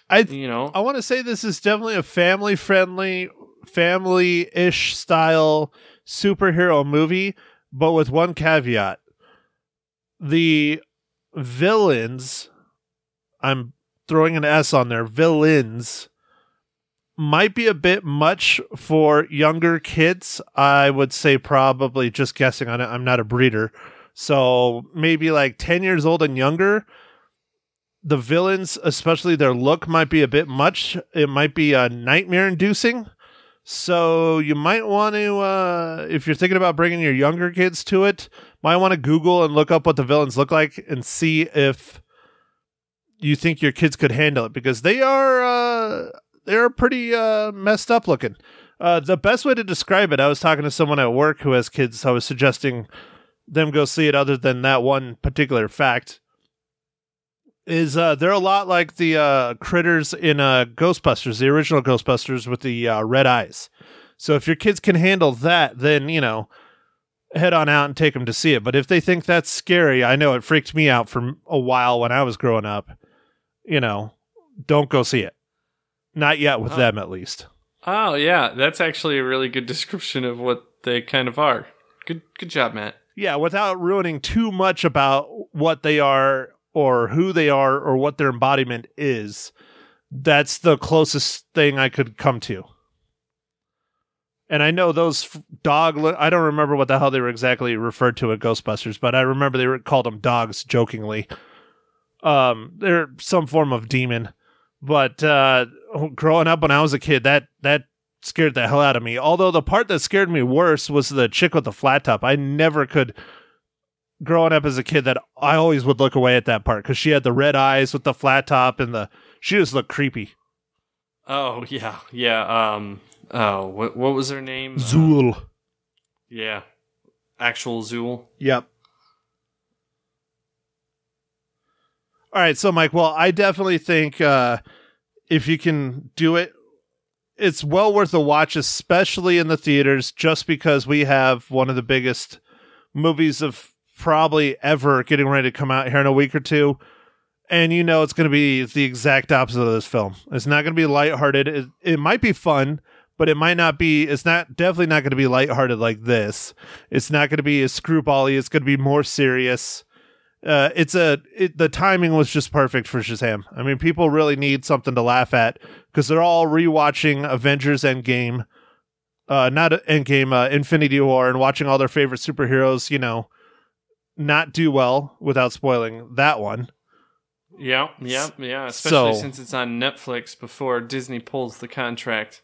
I 0.09 0.19
you 0.19 0.47
know 0.47 0.71
I 0.73 0.81
want 0.81 0.97
to 0.97 1.01
say 1.01 1.21
this 1.21 1.43
is 1.43 1.59
definitely 1.59 1.95
a 1.95 2.03
family 2.03 2.55
friendly, 2.55 3.29
family 3.65 4.49
ish 4.53 4.95
style 4.95 5.73
superhero 6.05 6.85
movie, 6.85 7.35
but 7.71 7.93
with 7.93 8.09
one 8.09 8.33
caveat. 8.33 8.99
The 10.19 10.81
villains, 11.35 12.49
I'm 13.41 13.73
throwing 14.07 14.37
an 14.37 14.45
S 14.45 14.73
on 14.73 14.89
there, 14.89 15.05
villains 15.05 16.09
might 17.15 17.53
be 17.53 17.67
a 17.67 17.73
bit 17.73 18.03
much 18.03 18.59
for 18.75 19.25
younger 19.29 19.79
kids. 19.79 20.41
I 20.55 20.89
would 20.89 21.13
say 21.13 21.37
probably 21.37 22.09
just 22.09 22.35
guessing 22.35 22.67
on 22.67 22.81
it. 22.81 22.85
I'm 22.85 23.03
not 23.03 23.19
a 23.19 23.23
breeder, 23.23 23.71
So 24.13 24.83
maybe 24.95 25.31
like 25.31 25.57
10 25.57 25.83
years 25.83 26.05
old 26.05 26.23
and 26.23 26.37
younger, 26.37 26.85
the 28.03 28.17
villains, 28.17 28.77
especially 28.83 29.35
their 29.35 29.53
look, 29.53 29.87
might 29.87 30.09
be 30.09 30.21
a 30.21 30.27
bit 30.27 30.47
much. 30.47 30.97
It 31.13 31.29
might 31.29 31.55
be 31.55 31.73
uh, 31.73 31.87
nightmare 31.87 32.47
inducing. 32.47 33.07
So 33.63 34.39
you 34.39 34.55
might 34.55 34.85
want 34.85 35.15
to, 35.15 35.39
uh, 35.39 36.07
if 36.09 36.27
you're 36.27 36.35
thinking 36.35 36.57
about 36.57 36.75
bringing 36.75 36.99
your 36.99 37.13
younger 37.13 37.49
kids 37.49 37.83
to 37.85 38.03
it, 38.03 38.27
might 38.61 38.75
want 38.75 38.91
to 38.91 38.97
Google 38.97 39.43
and 39.43 39.53
look 39.53 39.71
up 39.71 39.85
what 39.85 39.95
the 39.95 40.03
villains 40.03 40.37
look 40.37 40.51
like 40.51 40.83
and 40.89 41.05
see 41.05 41.43
if 41.43 42.01
you 43.19 43.37
think 43.37 43.61
your 43.61 43.71
kids 43.71 43.95
could 43.95 44.11
handle 44.11 44.45
it 44.45 44.53
because 44.53 44.81
they 44.81 45.01
are 45.01 45.43
uh, 45.43 46.09
they're 46.45 46.69
pretty 46.69 47.15
uh, 47.15 47.53
messed 47.53 47.89
up 47.89 48.07
looking. 48.07 48.35
Uh, 48.81 48.99
the 48.99 49.15
best 49.15 49.45
way 49.45 49.53
to 49.53 49.63
describe 49.63 50.11
it, 50.11 50.19
I 50.19 50.27
was 50.27 50.41
talking 50.41 50.65
to 50.65 50.71
someone 50.71 50.99
at 50.99 51.13
work 51.13 51.39
who 51.39 51.51
has 51.51 51.69
kids. 51.69 52.05
I 52.05 52.11
was 52.11 52.25
suggesting 52.25 52.87
them 53.47 53.71
go 53.71 53.85
see 53.85 54.09
it. 54.09 54.15
Other 54.15 54.35
than 54.35 54.61
that 54.63 54.83
one 54.83 55.15
particular 55.21 55.69
fact, 55.69 56.19
is 57.65 57.95
uh, 57.97 58.15
they're 58.15 58.31
a 58.31 58.39
lot 58.39 58.67
like 58.67 58.95
the 58.95 59.17
uh, 59.17 59.53
critters 59.55 60.13
in 60.13 60.39
uh, 60.39 60.65
Ghostbusters, 60.65 61.39
the 61.39 61.47
original 61.47 61.81
Ghostbusters 61.81 62.47
with 62.47 62.61
the 62.61 62.87
uh, 62.87 63.03
red 63.03 63.25
eyes. 63.25 63.69
So 64.17 64.35
if 64.35 64.47
your 64.47 64.55
kids 64.55 64.79
can 64.79 64.95
handle 64.95 65.31
that, 65.33 65.79
then 65.79 66.09
you 66.09 66.21
know, 66.21 66.49
head 67.35 67.53
on 67.53 67.69
out 67.69 67.85
and 67.85 67.97
take 67.97 68.13
them 68.13 68.25
to 68.25 68.33
see 68.33 68.53
it. 68.53 68.63
But 68.63 68.75
if 68.75 68.87
they 68.87 68.99
think 68.99 69.25
that's 69.25 69.49
scary, 69.49 70.03
I 70.03 70.15
know 70.15 70.33
it 70.35 70.43
freaked 70.43 70.75
me 70.75 70.89
out 70.89 71.09
for 71.09 71.33
a 71.47 71.59
while 71.59 71.99
when 71.99 72.11
I 72.11 72.23
was 72.23 72.37
growing 72.37 72.65
up. 72.65 72.89
You 73.65 73.79
know, 73.79 74.13
don't 74.65 74.89
go 74.89 75.03
see 75.03 75.21
it. 75.21 75.35
Not 76.13 76.37
yet 76.39 76.59
with 76.59 76.73
Oh. 76.73 76.77
them, 76.77 76.97
at 76.97 77.09
least. 77.09 77.47
Oh 77.85 78.13
yeah, 78.13 78.53
that's 78.55 78.79
actually 78.79 79.17
a 79.17 79.23
really 79.23 79.49
good 79.49 79.65
description 79.65 80.23
of 80.23 80.39
what 80.39 80.63
they 80.83 81.01
kind 81.01 81.27
of 81.27 81.37
are. 81.39 81.67
Good 82.05 82.21
good 82.37 82.49
job, 82.49 82.73
Matt. 82.73 82.95
Yeah, 83.15 83.35
without 83.35 83.79
ruining 83.79 84.19
too 84.19 84.51
much 84.51 84.83
about 84.83 85.27
what 85.53 85.83
they 85.83 85.99
are 85.99 86.49
or 86.73 87.09
who 87.09 87.31
they 87.31 87.49
are 87.49 87.79
or 87.79 87.97
what 87.97 88.17
their 88.17 88.29
embodiment 88.29 88.87
is. 88.97 89.51
That's 90.11 90.57
the 90.57 90.77
closest 90.77 91.45
thing 91.53 91.79
I 91.79 91.89
could 91.89 92.17
come 92.17 92.39
to. 92.41 92.65
And 94.49 94.61
I 94.61 94.71
know 94.71 94.91
those 94.91 95.27
dog. 95.63 95.97
I 95.97 96.29
don't 96.29 96.43
remember 96.43 96.75
what 96.75 96.87
the 96.87 96.99
hell 96.99 97.09
they 97.09 97.21
were 97.21 97.29
exactly 97.29 97.75
referred 97.75 98.17
to 98.17 98.31
at 98.33 98.39
Ghostbusters, 98.39 98.99
but 98.99 99.15
I 99.15 99.21
remember 99.21 99.57
they 99.57 99.67
were 99.67 99.79
called 99.79 100.05
them 100.05 100.19
dogs 100.19 100.63
jokingly. 100.63 101.27
Um, 102.21 102.73
they're 102.77 103.09
some 103.19 103.47
form 103.47 103.73
of 103.73 103.89
demon. 103.89 104.29
But 104.81 105.23
uh, 105.23 105.67
growing 106.13 106.47
up 106.47 106.61
when 106.61 106.71
I 106.71 106.81
was 106.81 106.93
a 106.93 106.99
kid, 106.99 107.23
that 107.23 107.47
that 107.61 107.85
scared 108.21 108.53
the 108.53 108.67
hell 108.67 108.81
out 108.81 108.95
of 108.95 109.03
me. 109.03 109.17
Although 109.17 109.51
the 109.51 109.61
part 109.61 109.87
that 109.87 109.99
scared 109.99 110.29
me 110.29 110.43
worse 110.43 110.89
was 110.89 111.09
the 111.09 111.29
chick 111.29 111.55
with 111.55 111.63
the 111.63 111.71
flat 111.71 112.03
top. 112.03 112.23
I 112.23 112.35
never 112.35 112.85
could. 112.85 113.15
Growing 114.23 114.53
up 114.53 114.65
as 114.65 114.77
a 114.77 114.83
kid, 114.83 115.05
that 115.05 115.17
I 115.37 115.55
always 115.55 115.83
would 115.85 115.99
look 115.99 116.15
away 116.15 116.37
at 116.37 116.45
that 116.45 116.63
part 116.63 116.83
because 116.83 116.97
she 116.97 117.09
had 117.09 117.23
the 117.23 117.33
red 117.33 117.55
eyes 117.55 117.93
with 117.93 118.03
the 118.03 118.13
flat 118.13 118.47
top 118.47 118.79
and 118.79 118.93
the 118.93 119.09
she 119.39 119.55
just 119.57 119.73
looked 119.73 119.89
creepy. 119.89 120.31
Oh 121.27 121.65
yeah, 121.67 121.97
yeah. 122.11 122.73
Um. 122.75 123.01
Oh, 123.31 123.67
what 123.67 123.97
what 123.97 124.13
was 124.13 124.29
her 124.29 124.41
name? 124.41 124.75
Uh, 124.75 124.79
Zuul. 124.79 125.45
yeah, 126.29 126.61
actual 127.39 127.81
Zuul. 127.81 128.25
Yep. 128.39 128.67
All 132.33 132.41
right, 132.41 132.57
so 132.57 132.71
Mike, 132.71 132.93
well, 132.93 133.13
I 133.15 133.29
definitely 133.29 133.77
think 133.77 134.19
uh, 134.19 134.57
if 135.29 135.47
you 135.47 135.59
can 135.59 136.09
do 136.15 136.35
it, 136.35 136.51
it's 137.37 137.63
well 137.63 137.93
worth 137.93 138.13
a 138.13 138.19
watch, 138.19 138.55
especially 138.55 139.37
in 139.37 139.49
the 139.49 139.57
theaters, 139.57 140.11
just 140.11 140.47
because 140.47 140.87
we 140.87 141.01
have 141.01 141.51
one 141.51 141.69
of 141.69 141.75
the 141.75 141.83
biggest 141.83 142.39
movies 142.93 143.41
of 143.43 143.72
probably 143.97 144.57
ever 144.61 145.03
getting 145.03 145.27
ready 145.27 145.51
to 145.51 145.57
come 145.57 145.71
out 145.71 145.89
here 145.89 145.99
in 145.99 146.05
a 146.05 146.11
week 146.11 146.33
or 146.33 146.39
two. 146.39 146.77
And 147.49 147.73
you 147.73 147.83
know 147.83 148.03
it's 148.03 148.13
going 148.13 148.25
to 148.25 148.31
be 148.31 148.63
the 148.63 148.83
exact 148.83 149.31
opposite 149.31 149.61
of 149.61 149.73
this 149.73 149.85
film. 149.85 150.15
It's 150.31 150.47
not 150.47 150.63
going 150.63 150.73
to 150.73 150.79
be 150.79 150.85
lighthearted. 150.85 151.47
It, 151.47 151.65
it 151.81 151.99
might 151.99 152.21
be 152.21 152.31
fun, 152.31 152.79
but 153.17 153.29
it 153.29 153.35
might 153.35 153.57
not 153.57 153.77
be. 153.77 154.03
It's 154.03 154.25
not 154.25 154.55
definitely 154.55 154.87
not 154.87 155.03
going 155.03 155.11
to 155.11 155.17
be 155.17 155.27
lighthearted 155.27 155.77
like 155.77 156.03
this. 156.03 156.53
It's 156.89 157.11
not 157.11 157.29
going 157.29 157.37
to 157.37 157.43
be 157.43 157.61
as 157.61 157.77
screwbally. 157.77 158.37
It's 158.37 158.49
going 158.49 158.63
to 158.63 158.65
be 158.65 158.77
more 158.77 159.03
serious. 159.03 159.83
Uh, 160.45 160.69
it's 160.75 160.95
a 160.95 161.21
it, 161.35 161.57
the 161.57 161.69
timing 161.69 162.13
was 162.13 162.29
just 162.29 162.51
perfect 162.51 162.87
for 162.87 162.99
Shazam. 162.99 163.43
I 163.55 163.63
mean, 163.63 163.77
people 163.77 164.09
really 164.09 164.35
need 164.35 164.65
something 164.65 164.95
to 164.95 165.01
laugh 165.01 165.33
at 165.33 165.59
because 165.91 166.07
they're 166.07 166.21
all 166.21 166.47
rewatching 166.47 167.29
Avengers 167.29 167.83
Endgame, 167.83 168.45
uh, 169.29 169.49
not 169.49 169.71
Endgame, 169.87 170.33
uh, 170.33 170.49
Infinity 170.49 170.99
War, 170.99 171.29
and 171.29 171.39
watching 171.39 171.67
all 171.67 171.77
their 171.77 171.87
favorite 171.87 172.19
superheroes. 172.19 172.89
You 172.89 172.99
know, 172.99 173.29
not 174.17 174.53
do 174.53 174.71
well 174.71 175.17
without 175.19 175.53
spoiling 175.53 176.15
that 176.15 176.39
one. 176.39 176.69
Yeah, 177.59 177.89
yeah, 178.01 178.29
yeah. 178.37 178.67
Especially 178.67 179.13
So- 179.13 179.21
since 179.21 179.39
it's 179.39 179.53
on 179.53 179.79
Netflix 179.79 180.39
before 180.39 180.81
Disney 180.81 181.19
pulls 181.19 181.57
the 181.57 181.67
contract. 181.67 182.41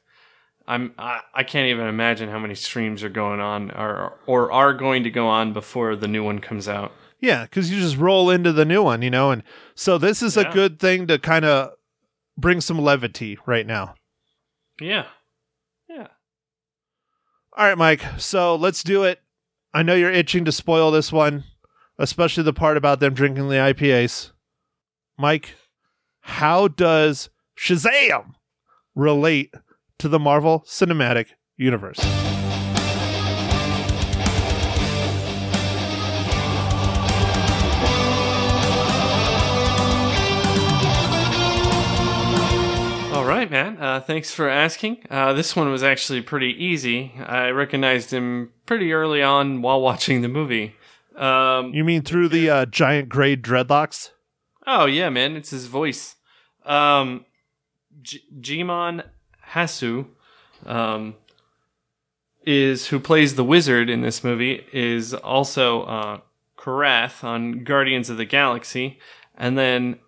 I'm 0.68 0.94
I, 1.00 1.22
I 1.34 1.44
can't 1.44 1.68
even 1.68 1.88
imagine 1.88 2.30
how 2.30 2.38
many 2.38 2.54
streams 2.54 3.04
are 3.04 3.10
going 3.10 3.40
on 3.40 3.72
or 3.72 4.20
or 4.28 4.52
are 4.52 4.74
going 4.74 5.04
to 5.04 5.10
go 5.10 5.28
on 5.28 5.52
before 5.52 5.96
the 5.96 6.08
new 6.08 6.24
one 6.24 6.38
comes 6.40 6.68
out. 6.68 6.92
Yeah, 7.20 7.44
because 7.44 7.72
you 7.72 7.80
just 7.80 7.98
roll 7.98 8.30
into 8.30 8.54
the 8.54 8.66
new 8.66 8.84
one, 8.84 9.02
you 9.02 9.10
know, 9.10 9.32
and 9.32 9.42
so 9.76 9.98
this 9.98 10.22
is 10.22 10.38
a 10.38 10.46
good 10.46 10.80
thing 10.80 11.08
to 11.08 11.18
kind 11.18 11.44
of 11.44 11.72
bring 12.38 12.62
some 12.62 12.80
levity 12.80 13.38
right 13.48 13.66
now. 13.66 13.96
Yeah, 14.80 15.08
yeah. 15.90 16.08
All 17.58 17.66
right, 17.66 17.78
Mike. 17.78 18.04
So 18.20 18.56
let's 18.56 18.84
do 18.84 19.04
it. 19.04 19.20
I 19.74 19.84
know 19.84 19.96
you're 19.96 20.12
itching 20.12 20.46
to 20.46 20.52
spoil 20.52 20.92
this 20.92 21.12
one, 21.12 21.44
especially 22.00 22.44
the 22.44 22.54
part 22.54 22.78
about 22.78 23.02
them 23.02 23.14
drinking 23.14 23.50
the 23.50 23.56
IPAs. 23.56 24.32
Mike, 25.18 25.56
how 26.22 26.70
does 26.70 27.30
Shazam 27.58 28.32
relate 28.96 29.54
to 30.00 30.08
the 30.08 30.18
Marvel 30.18 30.64
Cinematic 30.66 31.28
Universe? 31.58 32.00
All 43.14 43.26
right, 43.26 43.52
man. 43.52 43.78
Uh, 43.78 44.00
thanks 44.00 44.32
for 44.32 44.48
asking. 44.48 45.04
Uh, 45.10 45.34
this 45.34 45.54
one 45.54 45.70
was 45.70 45.84
actually 45.84 46.22
pretty 46.22 46.56
easy. 46.64 47.12
I 47.26 47.50
recognized 47.50 48.12
him 48.12 48.54
pretty 48.66 48.94
early 48.94 49.22
on 49.22 49.62
while 49.62 49.82
watching 49.82 50.22
the 50.22 50.30
movie. 50.30 50.76
Um, 51.16 51.74
You 51.74 51.84
mean 51.84 52.02
through 52.02 52.30
the 52.30 52.50
uh, 52.50 52.66
giant 52.66 53.10
gray 53.10 53.36
dreadlocks? 53.36 54.12
Oh 54.66 54.86
yeah, 54.86 55.10
man, 55.10 55.36
it's 55.36 55.50
his 55.50 55.66
voice. 55.66 56.16
Um, 56.66 57.26
J- 58.02 58.22
Djimon 58.40 59.04
Hasu, 59.52 60.08
um, 60.66 61.16
is 62.46 62.88
who 62.88 63.00
plays 63.00 63.36
the 63.36 63.44
wizard 63.44 63.90
in 63.90 64.02
this 64.02 64.24
movie. 64.24 64.66
Is 64.72 65.14
also 65.14 65.84
uh, 65.84 66.20
Korath 66.58 67.24
on 67.24 67.64
Guardians 67.64 68.10
of 68.10 68.18
the 68.18 68.26
Galaxy, 68.26 69.00
and 69.36 69.58
then 69.58 70.00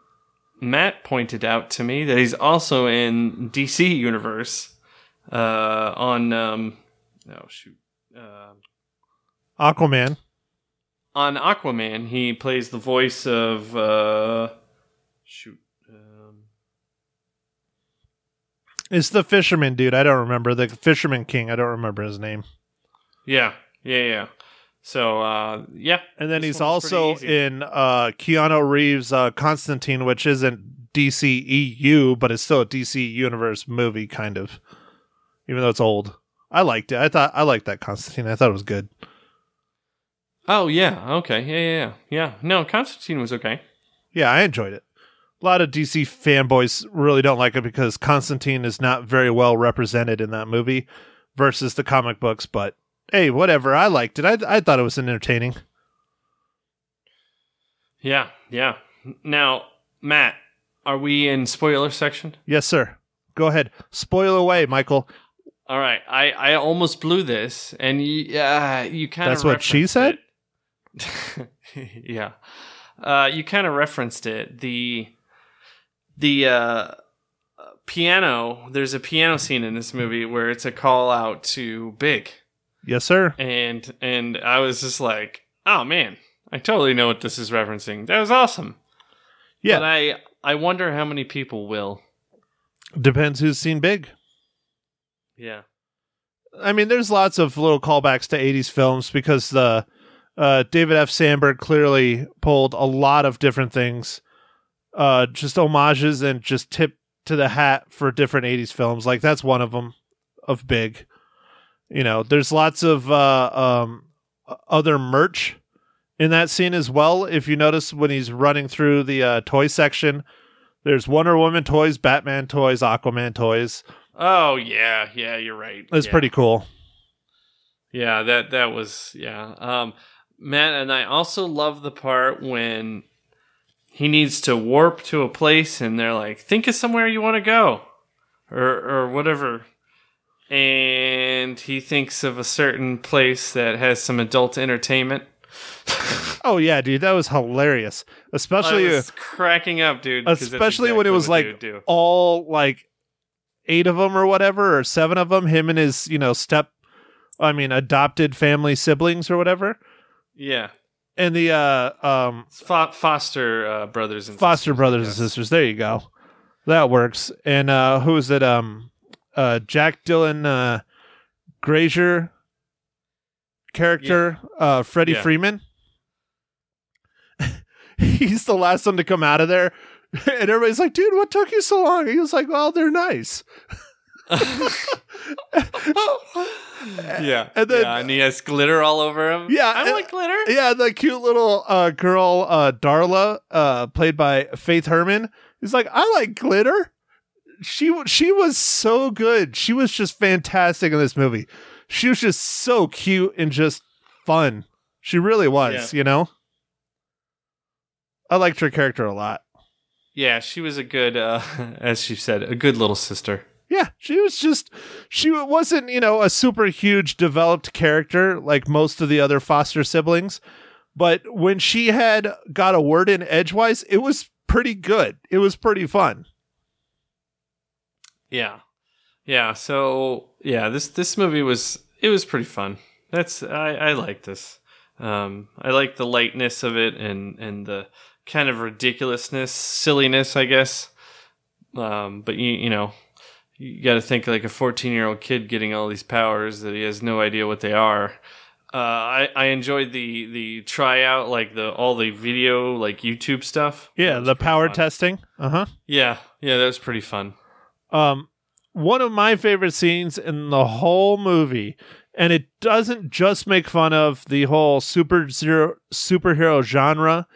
Matt 0.62 1.04
pointed 1.04 1.44
out 1.44 1.70
to 1.72 1.84
me 1.84 2.04
that 2.06 2.18
he's 2.18 2.34
also 2.36 2.88
in 2.88 3.50
DC 3.50 3.98
Universe 3.98 4.76
uh, 5.32 5.94
on 5.96 6.32
um, 6.34 6.78
oh 7.30 7.46
shoot. 7.48 7.76
Uh, 8.16 8.54
Aquaman. 9.60 10.18
On 11.16 11.36
Aquaman, 11.36 12.08
he 12.08 12.34
plays 12.34 12.70
the 12.70 12.78
voice 12.78 13.26
of 13.28 13.76
uh, 13.76 14.50
shoot. 15.24 15.60
Um, 15.90 16.44
It's 18.90 19.10
the 19.10 19.24
fisherman 19.24 19.76
dude. 19.76 19.94
I 19.94 20.04
don't 20.04 20.20
remember. 20.20 20.54
The 20.56 20.70
fisherman 20.70 21.26
king. 21.26 21.50
I 21.52 21.56
don't 21.56 21.68
remember 21.68 22.04
his 22.04 22.20
name. 22.20 22.44
yeah, 23.26 23.54
yeah, 23.84 24.04
yeah. 24.04 24.28
So 24.84 25.22
uh, 25.22 25.66
yeah, 25.76 26.00
And 26.18 26.32
then 26.32 26.42
he's 26.42 26.60
one 26.60 26.76
was 26.76 26.84
pretty 26.90 26.96
also 26.96 27.26
in 27.26 27.62
uh, 27.62 28.12
Keanu 28.18 28.68
Reeves' 28.68 29.14
uh, 29.14 29.30
Constantine, 29.32 30.06
which 30.06 30.26
isn't 30.26 30.92
DC 30.94 31.44
EU, 31.46 32.16
but 32.16 32.32
it's 32.32 32.42
still 32.42 32.62
a 32.62 32.66
DC 32.66 33.14
Universe 33.14 33.68
movie, 33.68 34.08
kind 34.08 34.38
of. 34.38 34.60
Even 35.48 35.62
though 35.62 35.70
it's 35.70 35.80
old, 35.80 36.16
I 36.50 36.62
liked 36.64 36.92
it. 36.92 36.98
I 36.98 37.10
thought 37.10 37.32
I 37.34 37.44
liked 37.44 37.66
that 37.66 37.80
Constantine. 37.80 38.28
I 38.28 38.36
thought 38.36 38.50
it 38.50 38.54
was 38.54 38.64
good. 38.64 38.90
Oh 40.48 40.68
yeah, 40.68 41.14
okay, 41.16 41.42
yeah, 41.42 41.58
yeah, 41.58 41.78
yeah. 41.78 41.94
yeah. 42.10 42.34
No, 42.42 42.66
Constantine 42.66 43.20
was 43.20 43.32
okay. 43.34 43.62
Yeah, 44.12 44.32
I 44.32 44.42
enjoyed 44.42 44.74
it. 44.74 44.84
A 45.42 45.46
lot 45.46 45.62
of 45.62 45.72
DC 45.72 46.04
fanboys 46.04 46.86
really 46.92 47.22
don't 47.22 47.40
like 47.40 47.56
it 47.56 47.64
because 47.64 47.98
Constantine 47.98 48.66
is 48.66 48.82
not 48.82 49.04
very 49.04 49.32
well 49.32 49.58
represented 49.58 50.22
in 50.22 50.30
that 50.32 50.48
movie 50.48 50.88
versus 51.36 51.74
the 51.74 51.84
comic 51.84 52.20
books. 52.20 52.46
But 52.46 52.76
hey, 53.12 53.30
whatever. 53.32 53.76
I 53.76 53.88
liked 53.88 54.20
it. 54.20 54.26
I 54.26 54.38
I 54.48 54.60
thought 54.60 54.80
it 54.80 54.84
was 54.84 54.98
entertaining. 54.98 55.56
Yeah, 58.02 58.30
yeah. 58.50 58.78
Now, 59.24 59.66
Matt, 60.02 60.36
are 60.86 60.98
we 60.98 61.28
in 61.28 61.46
spoiler 61.46 61.92
section? 61.92 62.36
Yes, 62.46 62.66
sir. 62.66 62.98
Go 63.36 63.48
ahead. 63.48 63.72
Spoil 63.92 64.36
away, 64.36 64.66
Michael. 64.66 65.08
All 65.68 65.80
right, 65.80 66.02
I 66.08 66.32
I 66.32 66.54
almost 66.56 67.00
blew 67.00 67.24
this, 67.24 67.74
and 67.80 68.06
you 68.06 68.38
uh, 68.38 68.88
you 68.92 69.08
kind 69.08 69.30
of 69.30 69.38
That's 69.38 69.44
what 69.44 69.62
she 69.62 69.88
said? 69.88 70.18
yeah. 71.76 72.32
Uh, 73.02 73.30
you 73.32 73.44
kind 73.44 73.66
of 73.68 73.74
referenced 73.74 74.26
it. 74.26 74.60
The 74.60 75.08
the 76.18 76.48
uh, 76.48 76.92
piano. 77.86 78.68
There's 78.72 78.94
a 78.94 79.00
piano 79.00 79.38
scene 79.38 79.64
in 79.64 79.76
this 79.76 79.94
movie 79.94 80.26
where 80.26 80.50
it's 80.50 80.66
a 80.66 80.72
call 80.72 81.12
out 81.12 81.44
to 81.44 81.94
Big, 81.94 82.32
Yes, 82.86 83.06
sir. 83.06 83.34
and 83.38 83.94
and 84.02 84.38
I 84.38 84.60
was 84.60 84.82
just 84.82 85.00
like, 85.00 85.42
oh 85.66 85.84
man, 85.84 86.18
I 86.52 86.58
totally 86.58 86.94
know 86.94 87.08
what 87.08 87.22
this 87.22 87.38
is 87.38 87.52
referencing. 87.52 88.08
That 88.08 88.20
was 88.20 88.32
awesome. 88.32 88.76
Yeah. 89.62 89.78
But 89.80 89.84
I 89.86 90.16
I 90.44 90.56
wonder 90.56 90.94
how 90.94 91.06
many 91.06 91.24
people 91.24 91.68
will. 91.68 92.02
Depends 93.00 93.40
who's 93.40 93.58
seen 93.58 93.80
Big. 93.80 94.10
Yeah. 95.38 95.62
I 96.62 96.74
mean, 96.74 96.90
there's 96.90 97.10
lots 97.10 97.40
of 97.40 97.58
little 97.58 97.80
callbacks 97.80 98.28
to 98.28 98.38
80s 98.38 98.70
films 98.70 99.10
because 99.10 99.50
the 99.52 99.60
uh, 99.62 99.82
David 100.38 100.98
F. 100.98 101.10
Sandberg 101.10 101.58
clearly 101.58 102.28
pulled 102.42 102.74
a 102.74 102.86
lot 102.86 103.26
of 103.26 103.40
different 103.40 103.72
things, 103.74 104.22
uh, 104.96 105.26
just 105.28 105.56
homages 105.58 106.22
and 106.22 106.42
just 106.42 106.72
tip 106.72 106.98
to 107.26 107.36
the 107.36 107.50
hat 107.50 107.86
for 107.92 108.12
different 108.12 108.46
80s 108.46 108.74
films. 108.74 109.06
Like 109.06 109.22
that's 109.22 109.44
one 109.44 109.62
of 109.62 109.72
them 109.72 109.94
of 110.48 110.66
Big. 110.68 111.06
You 111.90 112.04
know, 112.04 112.24
there's 112.24 112.52
lots 112.52 112.84
of 112.84 113.12
uh, 113.12 113.50
um, 113.54 114.06
other 114.70 114.98
merch 114.98 115.58
in 116.18 116.32
that 116.32 116.50
scene 116.50 116.74
as 116.74 116.90
well. 116.90 117.26
If 117.26 117.48
you 117.48 117.56
notice 117.56 117.94
when 117.94 118.10
he's 118.10 118.32
running 118.32 118.68
through 118.68 119.04
the 119.04 119.22
uh, 119.24 119.42
toy 119.46 119.68
section, 119.68 120.24
there's 120.84 121.08
Wonder 121.08 121.38
Woman 121.38 121.64
toys, 121.64 121.98
Batman 121.98 122.48
toys, 122.48 122.80
Aquaman 122.82 123.36
toys. 123.36 123.84
Oh 124.18 124.56
yeah, 124.56 125.10
yeah, 125.14 125.38
you're 125.38 125.56
right. 125.58 125.86
It's 125.92 126.06
Yeah. 126.08 126.12
pretty 126.12 126.30
cool. 126.30 126.66
Yeah, 127.92 128.24
that 128.24 128.52
that 128.52 128.72
was 128.72 129.12
yeah. 129.14 129.54
Um 129.58 129.94
Matt 130.42 130.74
and 130.82 130.92
I 130.92 131.04
also 131.04 131.46
love 131.46 131.84
the 131.84 131.92
part 131.92 132.42
when 132.42 133.04
he 133.92 134.08
needs 134.08 134.42
to 134.42 134.58
warp 134.58 135.04
to 135.04 135.22
a 135.22 135.30
place 135.30 135.80
and 135.82 136.00
they're 136.00 136.14
like, 136.14 136.40
think 136.40 136.68
of 136.68 136.76
somewhere 136.76 137.08
you 137.08 137.22
want 137.22 137.36
to 137.36 137.42
go. 137.42 137.82
Or 138.50 138.60
or 138.60 139.10
whatever. 139.10 139.66
And 140.50 141.58
he 141.58 141.80
thinks 141.80 142.24
of 142.24 142.38
a 142.38 142.44
certain 142.44 142.98
place 142.98 143.54
that 143.54 143.78
has 143.80 144.02
some 144.02 144.20
adult 144.20 144.58
entertainment. 144.58 145.24
Oh 146.44 146.58
yeah, 146.58 146.82
dude, 146.82 147.02
that 147.02 147.12
was 147.12 147.28
hilarious. 147.28 148.04
Especially 148.34 148.88
was 148.88 149.12
cracking 149.12 149.80
up, 149.80 150.02
dude. 150.02 150.28
especially 150.28 150.92
when 150.92 151.06
it 151.06 151.12
was 151.12 151.30
like 151.30 151.64
all 151.86 152.50
like 152.50 152.90
eight 153.68 153.86
of 153.86 153.96
them 153.98 154.18
or 154.18 154.26
whatever 154.26 154.78
or 154.78 154.84
seven 154.84 155.20
of 155.20 155.30
them 155.30 155.46
him 155.46 155.70
and 155.70 155.78
his 155.78 156.08
you 156.08 156.18
know 156.18 156.34
step 156.34 156.72
i 157.40 157.52
mean 157.52 157.72
adopted 157.72 158.36
family 158.36 158.76
siblings 158.76 159.30
or 159.30 159.38
whatever 159.38 159.80
Yeah. 160.36 160.70
and 161.18 161.36
the 161.36 161.52
uh 161.52 161.92
um 162.08 162.46
fo- 162.50 162.92
foster 162.92 163.66
uh, 163.68 163.88
brothers 163.88 164.30
and 164.30 164.40
foster 164.40 164.62
sisters, 164.72 164.78
brothers 164.78 165.08
and 165.08 165.16
sisters. 165.16 165.50
There 165.50 165.64
you 165.64 165.76
go. 165.76 166.04
That 166.68 166.90
works. 166.90 167.32
And 167.46 167.70
uh 167.70 168.00
who 168.00 168.16
is 168.18 168.30
it? 168.32 168.44
Um 168.44 168.92
uh 169.36 169.60
jack 169.60 170.04
dylan 170.06 170.46
uh 170.46 170.82
grazer 171.62 172.32
character 173.74 174.40
uh 174.60 174.84
freddie 174.84 175.14
Yeah. 175.14 175.22
freeman. 175.22 175.62
He's 177.98 178.46
the 178.46 178.56
last 178.56 178.86
one 178.86 178.98
to 178.98 179.04
come 179.04 179.24
out 179.24 179.42
of 179.42 179.48
there. 179.50 179.72
And 180.28 180.50
everybody's 180.50 180.78
like 180.80 180.94
dude 180.94 181.14
what 181.14 181.32
took 181.32 181.52
you 181.54 181.62
so 181.62 181.84
long? 181.84 182.06
He 182.08 182.20
was 182.20 182.34
like 182.34 182.50
well 182.50 182.72
they're 182.74 182.92
nice 182.92 183.44
yeah. 187.22 187.50
And 187.56 187.70
then- 187.70 187.82
yeah, 187.82 187.98
and 187.98 188.10
he 188.10 188.20
has 188.20 188.42
glitter 188.42 188.82
all 188.82 189.00
over 189.00 189.32
him. 189.32 189.48
Yeah, 189.50 189.72
I 189.76 189.84
and- 189.84 189.92
like 189.92 190.12
glitter. 190.12 190.52
Yeah, 190.52 190.74
the 190.74 190.94
cute 190.94 191.22
little 191.22 191.64
uh, 191.68 191.92
girl, 191.92 192.46
uh, 192.50 192.72
Darla, 192.72 193.40
uh, 193.50 193.88
played 193.88 194.18
by 194.18 194.46
Faith 194.56 194.88
Herman, 194.88 195.30
is 195.62 195.74
like, 195.74 195.88
I 195.92 196.10
like 196.16 196.40
glitter. 196.40 196.92
She 197.62 197.94
she 198.08 198.32
was 198.32 198.58
so 198.58 199.12
good. 199.12 199.56
She 199.56 199.72
was 199.72 199.92
just 199.92 200.18
fantastic 200.18 200.92
in 200.92 200.98
this 200.98 201.16
movie. 201.16 201.48
She 201.88 202.10
was 202.10 202.20
just 202.20 202.42
so 202.42 202.88
cute 202.88 203.36
and 203.38 203.52
just 203.52 203.84
fun. 204.26 204.66
She 205.00 205.20
really 205.20 205.48
was, 205.48 205.94
you 205.94 206.04
know. 206.04 206.30
I 208.32 208.38
liked 208.38 208.62
her 208.62 208.72
character 208.72 209.06
a 209.06 209.14
lot. 209.14 209.42
Yeah, 210.16 210.40
she 210.40 210.60
was 210.60 210.78
a 210.78 210.84
good, 210.84 211.16
uh, 211.16 211.42
as 211.80 212.02
she 212.02 212.16
said, 212.16 212.42
a 212.44 212.56
good 212.56 212.78
little 212.78 212.96
sister. 212.96 213.46
Yeah, 213.72 213.92
she 213.98 214.20
was 214.20 214.38
just 214.38 214.70
she 215.08 215.32
wasn't, 215.32 215.90
you 215.90 216.02
know, 216.02 216.22
a 216.22 216.30
super 216.30 216.66
huge 216.66 217.16
developed 217.16 217.72
character 217.72 218.38
like 218.38 218.68
most 218.68 219.00
of 219.00 219.08
the 219.08 219.22
other 219.22 219.40
foster 219.40 219.86
siblings, 219.86 220.42
but 220.94 221.22
when 221.34 221.58
she 221.58 221.88
had 221.88 222.34
got 222.52 222.76
a 222.76 222.82
word 222.82 223.08
in 223.08 223.24
edgewise, 223.24 223.84
it 223.84 224.00
was 224.00 224.30
pretty 224.46 224.76
good. 224.76 225.20
It 225.30 225.38
was 225.38 225.56
pretty 225.56 225.88
fun. 225.88 226.26
Yeah, 228.30 228.60
yeah. 229.26 229.54
So 229.54 230.32
yeah, 230.44 230.68
this 230.68 230.90
this 230.90 231.18
movie 231.18 231.42
was 231.42 231.80
it 232.02 232.10
was 232.10 232.26
pretty 232.26 232.44
fun. 232.44 232.78
That's 233.10 233.42
I 233.42 233.76
I 233.76 233.94
like 233.94 234.24
this. 234.24 234.60
Um, 235.00 235.48
I 235.58 235.72
like 235.72 235.96
the 235.96 236.06
lightness 236.06 236.64
of 236.64 236.76
it 236.76 236.96
and 236.96 237.40
and 237.40 237.66
the 237.66 237.88
kind 238.26 238.50
of 238.50 238.60
ridiculousness, 238.60 239.54
silliness, 239.54 240.36
I 240.36 240.44
guess. 240.44 240.90
Um, 241.74 242.24
but 242.24 242.36
you 242.36 242.52
you 242.52 242.70
know, 242.70 242.92
you 243.62 243.84
got 243.84 243.94
to 243.94 244.02
think 244.02 244.28
like 244.28 244.44
a 244.44 244.50
fourteen 244.50 244.92
year 244.92 245.08
old 245.08 245.22
kid 245.22 245.48
getting 245.48 245.74
all 245.74 245.88
these 245.88 246.04
powers 246.04 246.62
that 246.62 246.74
he 246.74 246.82
has 246.84 247.02
no 247.02 247.22
idea 247.22 247.48
what 247.48 247.60
they 247.60 247.74
are. 247.74 248.14
Uh, 248.74 248.78
I 248.78 249.30
I 249.36 249.46
enjoyed 249.46 249.92
the 249.92 250.32
the 250.32 250.62
tryout, 250.62 251.30
like 251.30 251.54
the 251.56 251.72
all 251.72 251.96
the 251.96 252.10
video 252.10 252.76
like 252.76 253.02
YouTube 253.02 253.44
stuff. 253.44 253.92
Yeah, 253.96 254.20
the 254.20 254.36
power 254.36 254.68
fun. 254.68 254.76
testing. 254.76 255.20
Uh-huh. 255.38 255.66
Yeah, 255.88 256.18
yeah, 256.42 256.58
that 256.58 256.66
was 256.66 256.80
pretty 256.80 257.02
fun. 257.02 257.36
Um 257.92 258.30
one 258.74 259.02
of 259.02 259.12
my 259.12 259.36
favorite 259.36 259.74
scenes 259.74 260.18
in 260.18 260.50
the 260.50 260.66
whole 260.66 261.18
movie 261.18 261.76
and 262.14 262.32
it 262.32 262.46
doesn't 262.60 263.10
just 263.10 263.48
make 263.48 263.68
fun 263.68 263.94
of 263.94 264.24
the 264.26 264.44
whole 264.44 264.80
super 264.80 265.30
zero 265.30 265.76
superhero 265.94 266.64
genre 266.64 267.28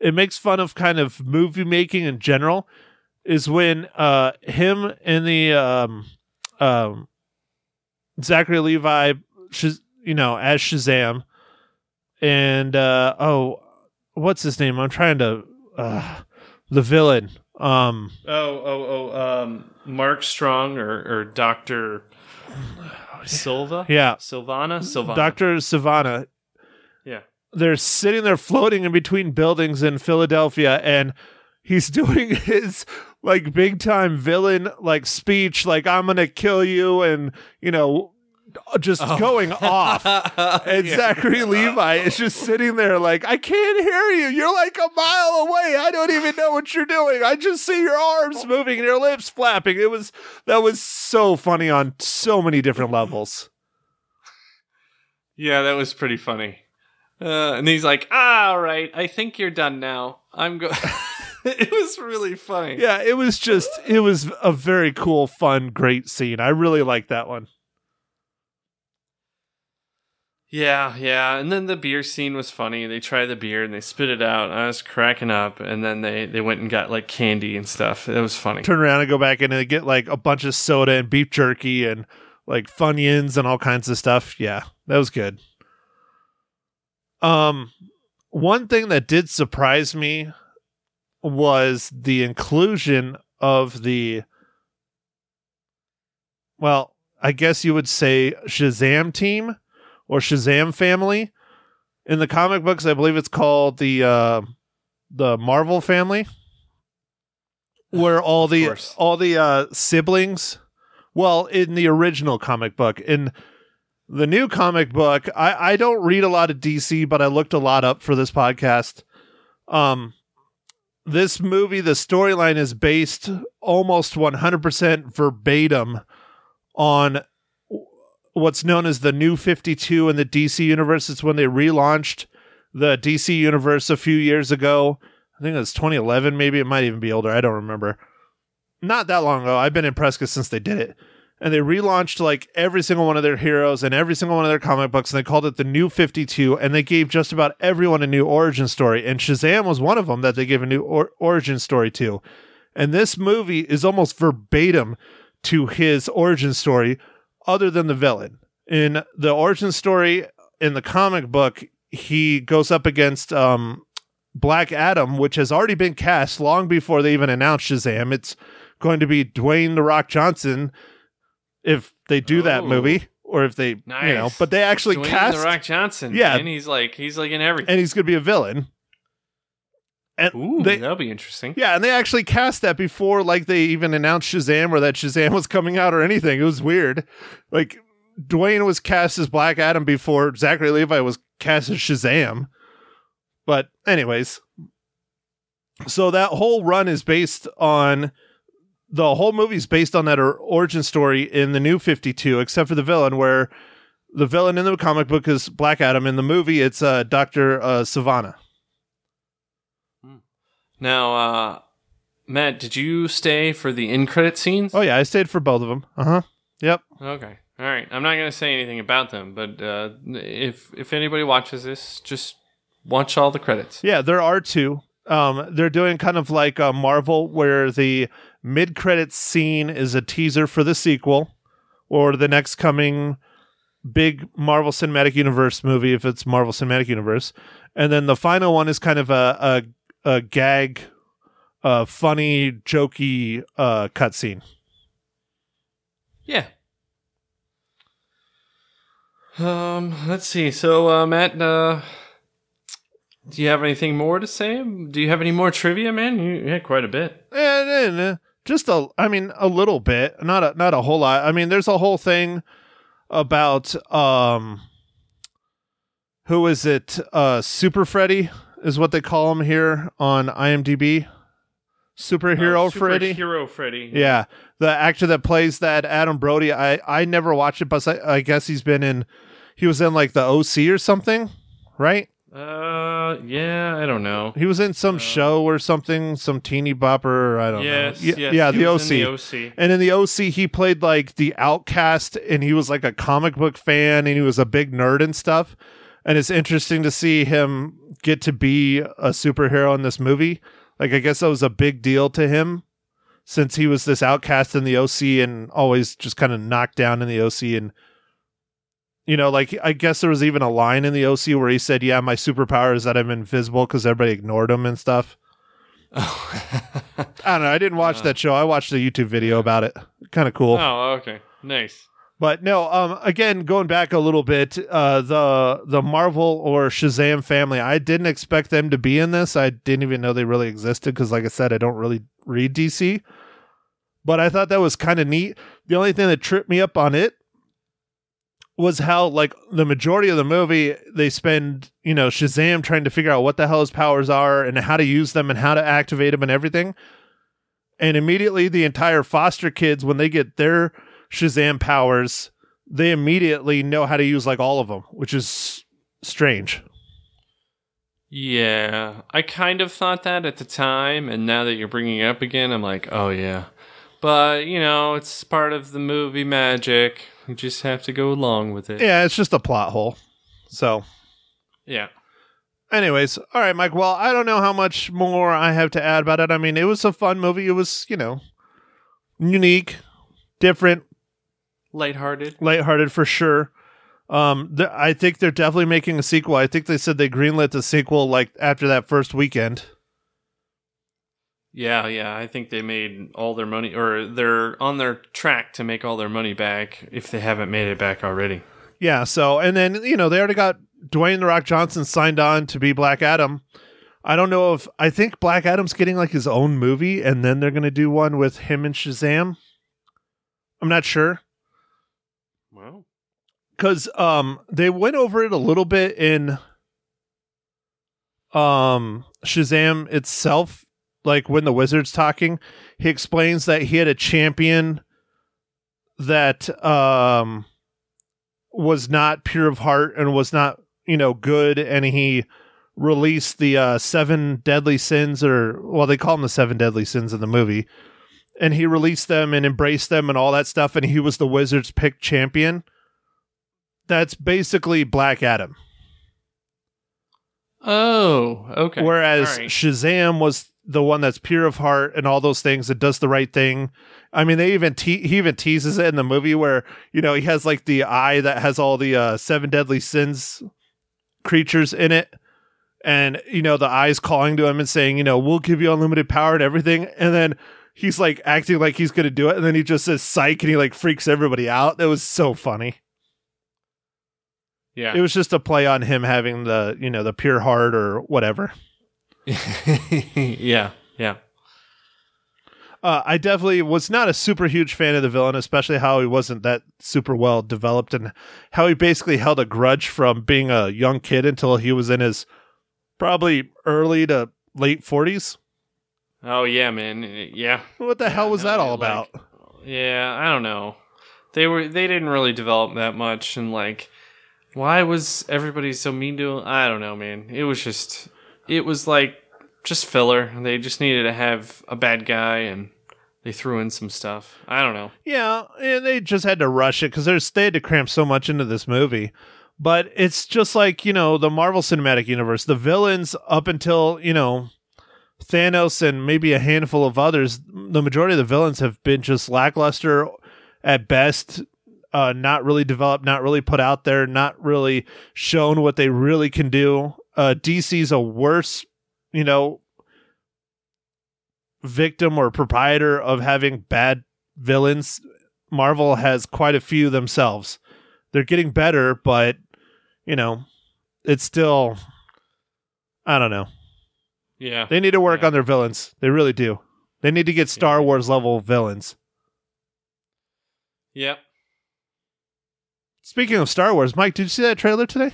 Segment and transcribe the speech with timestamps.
[0.00, 2.68] it makes fun of kind of movie making in general
[3.24, 6.04] is when uh him and the um
[6.60, 7.08] um
[8.22, 9.14] Zachary Levi
[9.50, 11.24] Shaz- you know as Shazam
[12.20, 13.62] and uh oh
[14.14, 15.44] what's his name I'm trying to
[15.78, 16.20] uh
[16.70, 17.30] the villain
[17.60, 22.02] um Oh, oh, oh, um, Mark Strong or, or Doctor
[23.24, 23.86] Silva?
[23.88, 24.80] yeah Silvana?
[24.80, 25.14] Silvana.
[25.14, 25.56] Dr.
[25.56, 26.26] Silvana
[27.04, 27.20] Yeah.
[27.52, 31.12] they're sitting there floating in between buildings in Philadelphia and
[31.62, 32.84] he's doing his
[33.22, 38.10] like big time villain like speech like I'm going to kill you and you know
[38.80, 39.18] just Oh.
[39.18, 40.04] going off.
[40.66, 40.96] And Yeah.
[40.96, 44.26] Zachary Levi is just sitting there like, I can't hear you.
[44.26, 45.74] You're like a mile away.
[45.78, 47.22] I don't even know what you're doing.
[47.24, 49.78] I just see your arms moving and your lips flapping.
[49.78, 50.12] It was
[50.44, 53.48] that was so funny on so many different levels.
[55.36, 56.58] Yeah, that was pretty funny.
[57.20, 60.18] Uh, and he's like, ah, all right, I think you're done now.
[60.32, 60.70] I'm go.
[61.44, 62.76] it was really funny.
[62.78, 66.40] Yeah, it was just it was a very cool, fun, great scene.
[66.40, 67.48] I really liked that one.
[70.52, 71.38] Yeah, yeah.
[71.38, 72.86] And then the beer scene was funny.
[72.86, 74.50] They try the beer and they spit it out.
[74.50, 75.60] I was cracking up.
[75.60, 78.06] And then they, they went and got like candy and stuff.
[78.06, 78.60] It was funny.
[78.60, 81.30] Turn around and go back in and get like a bunch of soda and beef
[81.30, 82.04] jerky and
[82.46, 84.38] like funyuns and all kinds of stuff.
[84.38, 85.40] Yeah, that was good.
[87.22, 87.70] Um,
[88.28, 90.30] one thing that did surprise me
[91.22, 94.22] was the inclusion of the,
[96.58, 99.56] well, I guess you would say Shazam team
[100.08, 101.32] or Shazam family
[102.04, 104.42] In the comic books, I believe it's called the uh,
[105.08, 106.26] the Marvel family,
[107.90, 110.58] where all the all the uh, siblings.
[111.14, 113.32] Well, in the original comic book, in
[114.08, 117.52] the new comic book, I I don't read a lot of DC, but I looked
[117.52, 119.04] a lot up for this podcast.
[119.68, 120.14] Um,
[121.04, 126.00] this movie, the storyline is based almost 100% verbatim
[126.74, 127.20] on
[128.34, 131.10] what's known as the New 52 in the DC universe.
[131.10, 132.26] It's when they relaunched
[132.72, 134.98] the DC universe a few years ago.
[135.38, 137.30] I think it was 2011, maybe it might even be older.
[137.30, 137.98] I don't remember.
[138.80, 139.56] Not that long ago.
[139.56, 140.96] I've been in Prescott since they did it.
[141.42, 144.48] And they relaunched like every single one of their heroes and every single one of
[144.48, 146.56] their comic books, and they called it the New 52.
[146.56, 149.04] And they gave just about everyone a new origin story.
[149.04, 152.22] And Shazam was one of them that they gave a new or- origin story to.
[152.76, 154.96] And this movie is almost verbatim
[155.42, 156.96] to his origin story,
[157.44, 158.38] other than the villain.
[158.68, 160.28] In the origin story
[160.60, 163.82] in the comic book, he goes up against um,
[164.32, 168.12] Black Adam, which has already been cast long before they even announced Shazam.
[168.12, 168.36] It's
[168.78, 170.70] going to be Dwayne the Rock Johnson
[171.64, 172.68] if they do that Oh.
[172.68, 176.14] movie, or if they, you know, but they actually Dwayne cast, the Rock Johnson.
[176.14, 176.36] Yeah.
[176.36, 177.70] and he's like he's like in everything.
[177.70, 178.66] and he's going to be a villain.
[180.18, 181.54] And Ooh, they, that'll be interesting.
[181.56, 185.30] yeah, and they actually cast that before, like they even announced Shazam or that Shazam
[185.34, 186.38] was coming out or anything.
[186.40, 187.06] It was weird.
[187.50, 187.78] Like
[188.20, 192.48] Dwayne was cast as Black Adam before Zachary Levi was cast as Shazam.
[193.46, 194.40] But anyways,
[195.88, 198.12] so that whole run is based on
[198.92, 202.82] the whole movie's based on that origin story in the new 52 except for the
[202.82, 203.48] villain where
[204.14, 207.60] the villain in the comic book is Black Adam in the movie it's uh Dr.
[207.62, 208.36] Uh, Savannah.
[210.82, 211.58] Now, uh,
[212.26, 214.74] Matt, did you stay for the in credit scenes?
[214.74, 215.86] Oh yeah, I stayed for both of them.
[215.96, 216.22] Uh-huh.
[216.60, 216.82] Yep.
[217.00, 217.38] Okay.
[217.58, 217.86] All right.
[217.90, 222.00] I'm not going to say anything about them, but uh, if if anybody watches this,
[222.00, 222.34] just
[222.84, 223.84] watch all the credits.
[223.84, 224.80] Yeah, there are two.
[225.06, 228.08] Um, they're doing kind of like uh, Marvel, where the
[228.42, 231.30] mid-credits scene is a teaser for the sequel
[231.88, 233.16] or the next coming
[233.90, 237.32] big Marvel Cinematic Universe movie, if it's Marvel Cinematic Universe,
[237.74, 239.64] and then the final one is kind of a
[240.04, 240.80] a, a gag,
[241.62, 244.42] uh, funny, jokey uh, cutscene.
[246.24, 246.46] Yeah.
[249.38, 250.50] Um, let's see.
[250.50, 251.80] So, uh, Matt, uh,
[253.28, 254.62] do you have anything more to say?
[254.62, 256.18] Do you have any more trivia, man?
[256.18, 257.26] You, had quite a bit.
[257.32, 261.24] Uh, just a, I mean, a little bit, not a, not a whole lot.
[261.24, 262.42] I mean, there's a whole thing
[263.10, 264.60] about, um,
[266.26, 266.98] who is it?
[267.12, 268.30] Uh, Super Freddy
[268.64, 271.06] is what they call him here on IMDb.
[271.98, 273.14] Superhero Uh, Freddy.
[273.14, 273.90] Superhero Freddy.
[273.92, 274.24] Yeah,
[274.58, 276.50] the actor that plays that Adam Brody.
[276.52, 279.04] I I never watched it, but I, I guess he's been in.
[279.56, 281.28] He was in like the OC or something,
[281.76, 282.08] right?
[282.34, 284.32] Uh, yeah, I don't know.
[284.36, 287.38] He was in some Uh, show or something, some teeny bopper.
[287.38, 288.08] I don't Yes, know.
[288.08, 288.88] Y- yes, yeah, the OC.
[288.88, 289.52] the OC.
[289.58, 293.36] And in the OC, he played like the outcast, and he was like a comic
[293.36, 295.56] book fan, and he was a big nerd and stuff.
[296.06, 300.40] And it's interesting to see him get to be a superhero in this movie.
[300.80, 302.62] Like, I guess that was a big deal to him
[303.24, 307.02] since he was this outcast in the OC and always just kind of knocked down
[307.02, 307.54] in the OC.
[307.56, 307.72] And,
[309.06, 311.58] you know, like, I guess there was even a line in the OC where he
[311.58, 315.16] said, Yeah, my superpower is that I'm invisible because everybody ignored him and stuff.
[315.94, 316.82] I
[317.24, 317.48] don't know.
[317.50, 318.02] I didn't watch Uh.
[318.02, 318.34] that show.
[318.34, 319.76] I watched a YouTube video about it.
[320.10, 320.56] Kind of cool.
[320.58, 321.88] oh, okay, nice.
[322.18, 327.24] But no, um, again, going back a little bit, uh, the the Marvel or Shazam
[327.24, 329.34] family, I didn't expect them to be in this.
[329.36, 332.54] I didn't even know they really existed because, like I said, I don't really read
[332.54, 333.02] DC.
[334.04, 335.36] But I thought that was kind of neat.
[335.66, 337.14] The only thing that tripped me up on it
[338.56, 342.90] was how, like, the majority of the movie, they spend, you know, Shazam trying to
[342.90, 345.54] figure out what the hell his powers are and how to use them and how
[345.54, 346.74] to activate them and everything.
[347.78, 350.72] And immediately, the entire foster kids, when they get their
[351.10, 352.30] Shazam powers,
[352.70, 355.64] they immediately know how to use like all of them, which is
[356.02, 356.62] strange.
[358.08, 362.06] Yeah, I kind of thought that at the time, and now that you're bringing it
[362.06, 363.46] up again, I'm like, oh yeah.
[364.02, 367.06] But you know, it's part of the movie magic.
[367.28, 368.80] You just have to go along with it.
[368.80, 369.96] Yeah, it's just a plot hole.
[370.48, 370.84] So,
[371.64, 371.88] Yeah.
[372.70, 373.74] anyways, all right, Mike.
[373.74, 376.30] Well, I don't know how much more I have to add about it.
[376.30, 377.46] I mean, it was a fun movie.
[377.46, 378.20] It was, you know,
[379.18, 379.76] unique,
[380.40, 380.82] different,
[381.72, 382.36] Lighthearted.
[382.40, 383.50] lighthearted for sure.
[384.10, 386.34] Um, th- I think they're definitely making a sequel.
[386.36, 389.64] I think they said they greenlit the sequel like after that first weekend.
[391.54, 392.16] Yeah, yeah.
[392.16, 395.96] I think they made all their money, or they're on their track to make all
[395.96, 398.42] their money back if they haven't made it back already.
[398.80, 399.04] Yeah.
[399.04, 402.58] So, and then you know they already got Dwayne the Rock Johnson signed on to
[402.58, 403.42] be Black Adam.
[404.04, 407.40] I don't know if I think Black Adam's getting like his own movie, and then
[407.40, 409.36] they're going to do one with him and Shazam.
[410.60, 411.20] I'm not sure
[412.52, 412.86] Well,
[413.56, 416.38] because um they went over it a little bit in
[418.32, 420.64] um Shazam itself
[421.04, 422.38] like when the wizard's talking
[422.78, 424.80] he explains that he had a champion
[425.98, 427.44] that um
[428.52, 432.24] was not pure of heart and was not you know good and he
[432.76, 437.12] released the uh seven deadly sins or well they call them the seven deadly sins
[437.12, 437.66] in the movie
[438.40, 441.26] and he released them and embraced them and all that stuff and he was the
[441.26, 442.64] wizard's pick champion
[443.86, 445.54] that's basically black adam
[447.64, 448.82] oh, okay.
[448.82, 449.48] Whereas right.
[449.48, 453.08] Shazam was the one that's pure of heart and all those things that does the
[453.08, 453.70] right thing.
[454.12, 457.14] I mean, they even te- he even teases it in the movie where you know
[457.14, 460.42] he has like the eye that has all the uh, seven deadly sins
[461.24, 462.14] creatures in it,
[462.84, 465.72] and you know the eyes calling to him and saying, you know, we'll give you
[465.72, 467.36] unlimited power and everything, and then.
[467.74, 470.50] He's like acting like he's gonna do it, and then he just says "psych" and
[470.50, 471.78] he like freaks everybody out.
[471.78, 472.74] That was so funny.
[474.74, 474.94] yeah.
[474.94, 478.00] It was just a play on him having the you know the pure heart or
[478.02, 478.52] whatever.
[480.16, 480.70] yeah.
[480.98, 481.16] Yeah.
[482.82, 486.06] Uh, I definitely was not a super huge fan of the villain, especially how he
[486.06, 488.12] wasn't that super well developed and
[488.52, 492.00] how he basically held a grudge from being a young kid until he was in
[492.00, 492.26] his
[492.98, 495.36] probably early to late 40s.
[496.24, 497.04] Oh yeah, man.
[497.34, 497.60] Yeah.
[497.78, 499.08] What the hell was that all like- about?
[499.64, 500.74] Yeah, I don't know.
[501.34, 503.88] They were they didn't really develop that much and like
[504.54, 506.42] why was everybody so mean to him?
[506.46, 507.26] I don't know, man.
[507.30, 508.08] It was just
[508.48, 509.16] it was like
[509.64, 510.32] just filler.
[510.40, 512.70] They just needed to have a bad guy and
[513.24, 514.38] they threw in some stuff.
[514.48, 514.90] I don't know.
[515.04, 518.28] Yeah, and they just had to rush it because they had to cram so much
[518.28, 519.12] into this movie.
[519.58, 522.44] But it's just like you know the Marvel Cinematic Universe.
[522.44, 524.48] The villains up until you know
[525.24, 529.28] Thanos and maybe a handful of others, the majority of the villains have been just
[529.28, 530.08] lackluster
[530.64, 531.42] at best.
[531.94, 536.30] Uh, not really developed, not really put out there, not really shown what they really
[536.30, 536.94] can do.
[537.16, 538.64] Uh, DC's a worse,
[539.12, 539.60] you know,
[541.62, 544.04] victim or proprietor of having bad
[544.36, 545.00] villains.
[545.50, 547.58] Marvel has quite a few themselves.
[548.12, 549.36] They're getting better, but
[550.06, 550.44] you know,
[551.04, 551.76] it's still
[553.04, 553.46] I don't know.
[554.38, 554.66] Yeah.
[554.66, 555.28] They need to work Yeah.
[555.28, 555.94] on their villains.
[556.00, 556.60] They really do.
[557.00, 557.84] They need to get Star Yeah.
[557.84, 558.96] Wars level villains.
[560.94, 561.18] Yep.
[563.02, 565.12] Speaking of Star Wars, Mike, did you see that trailer today?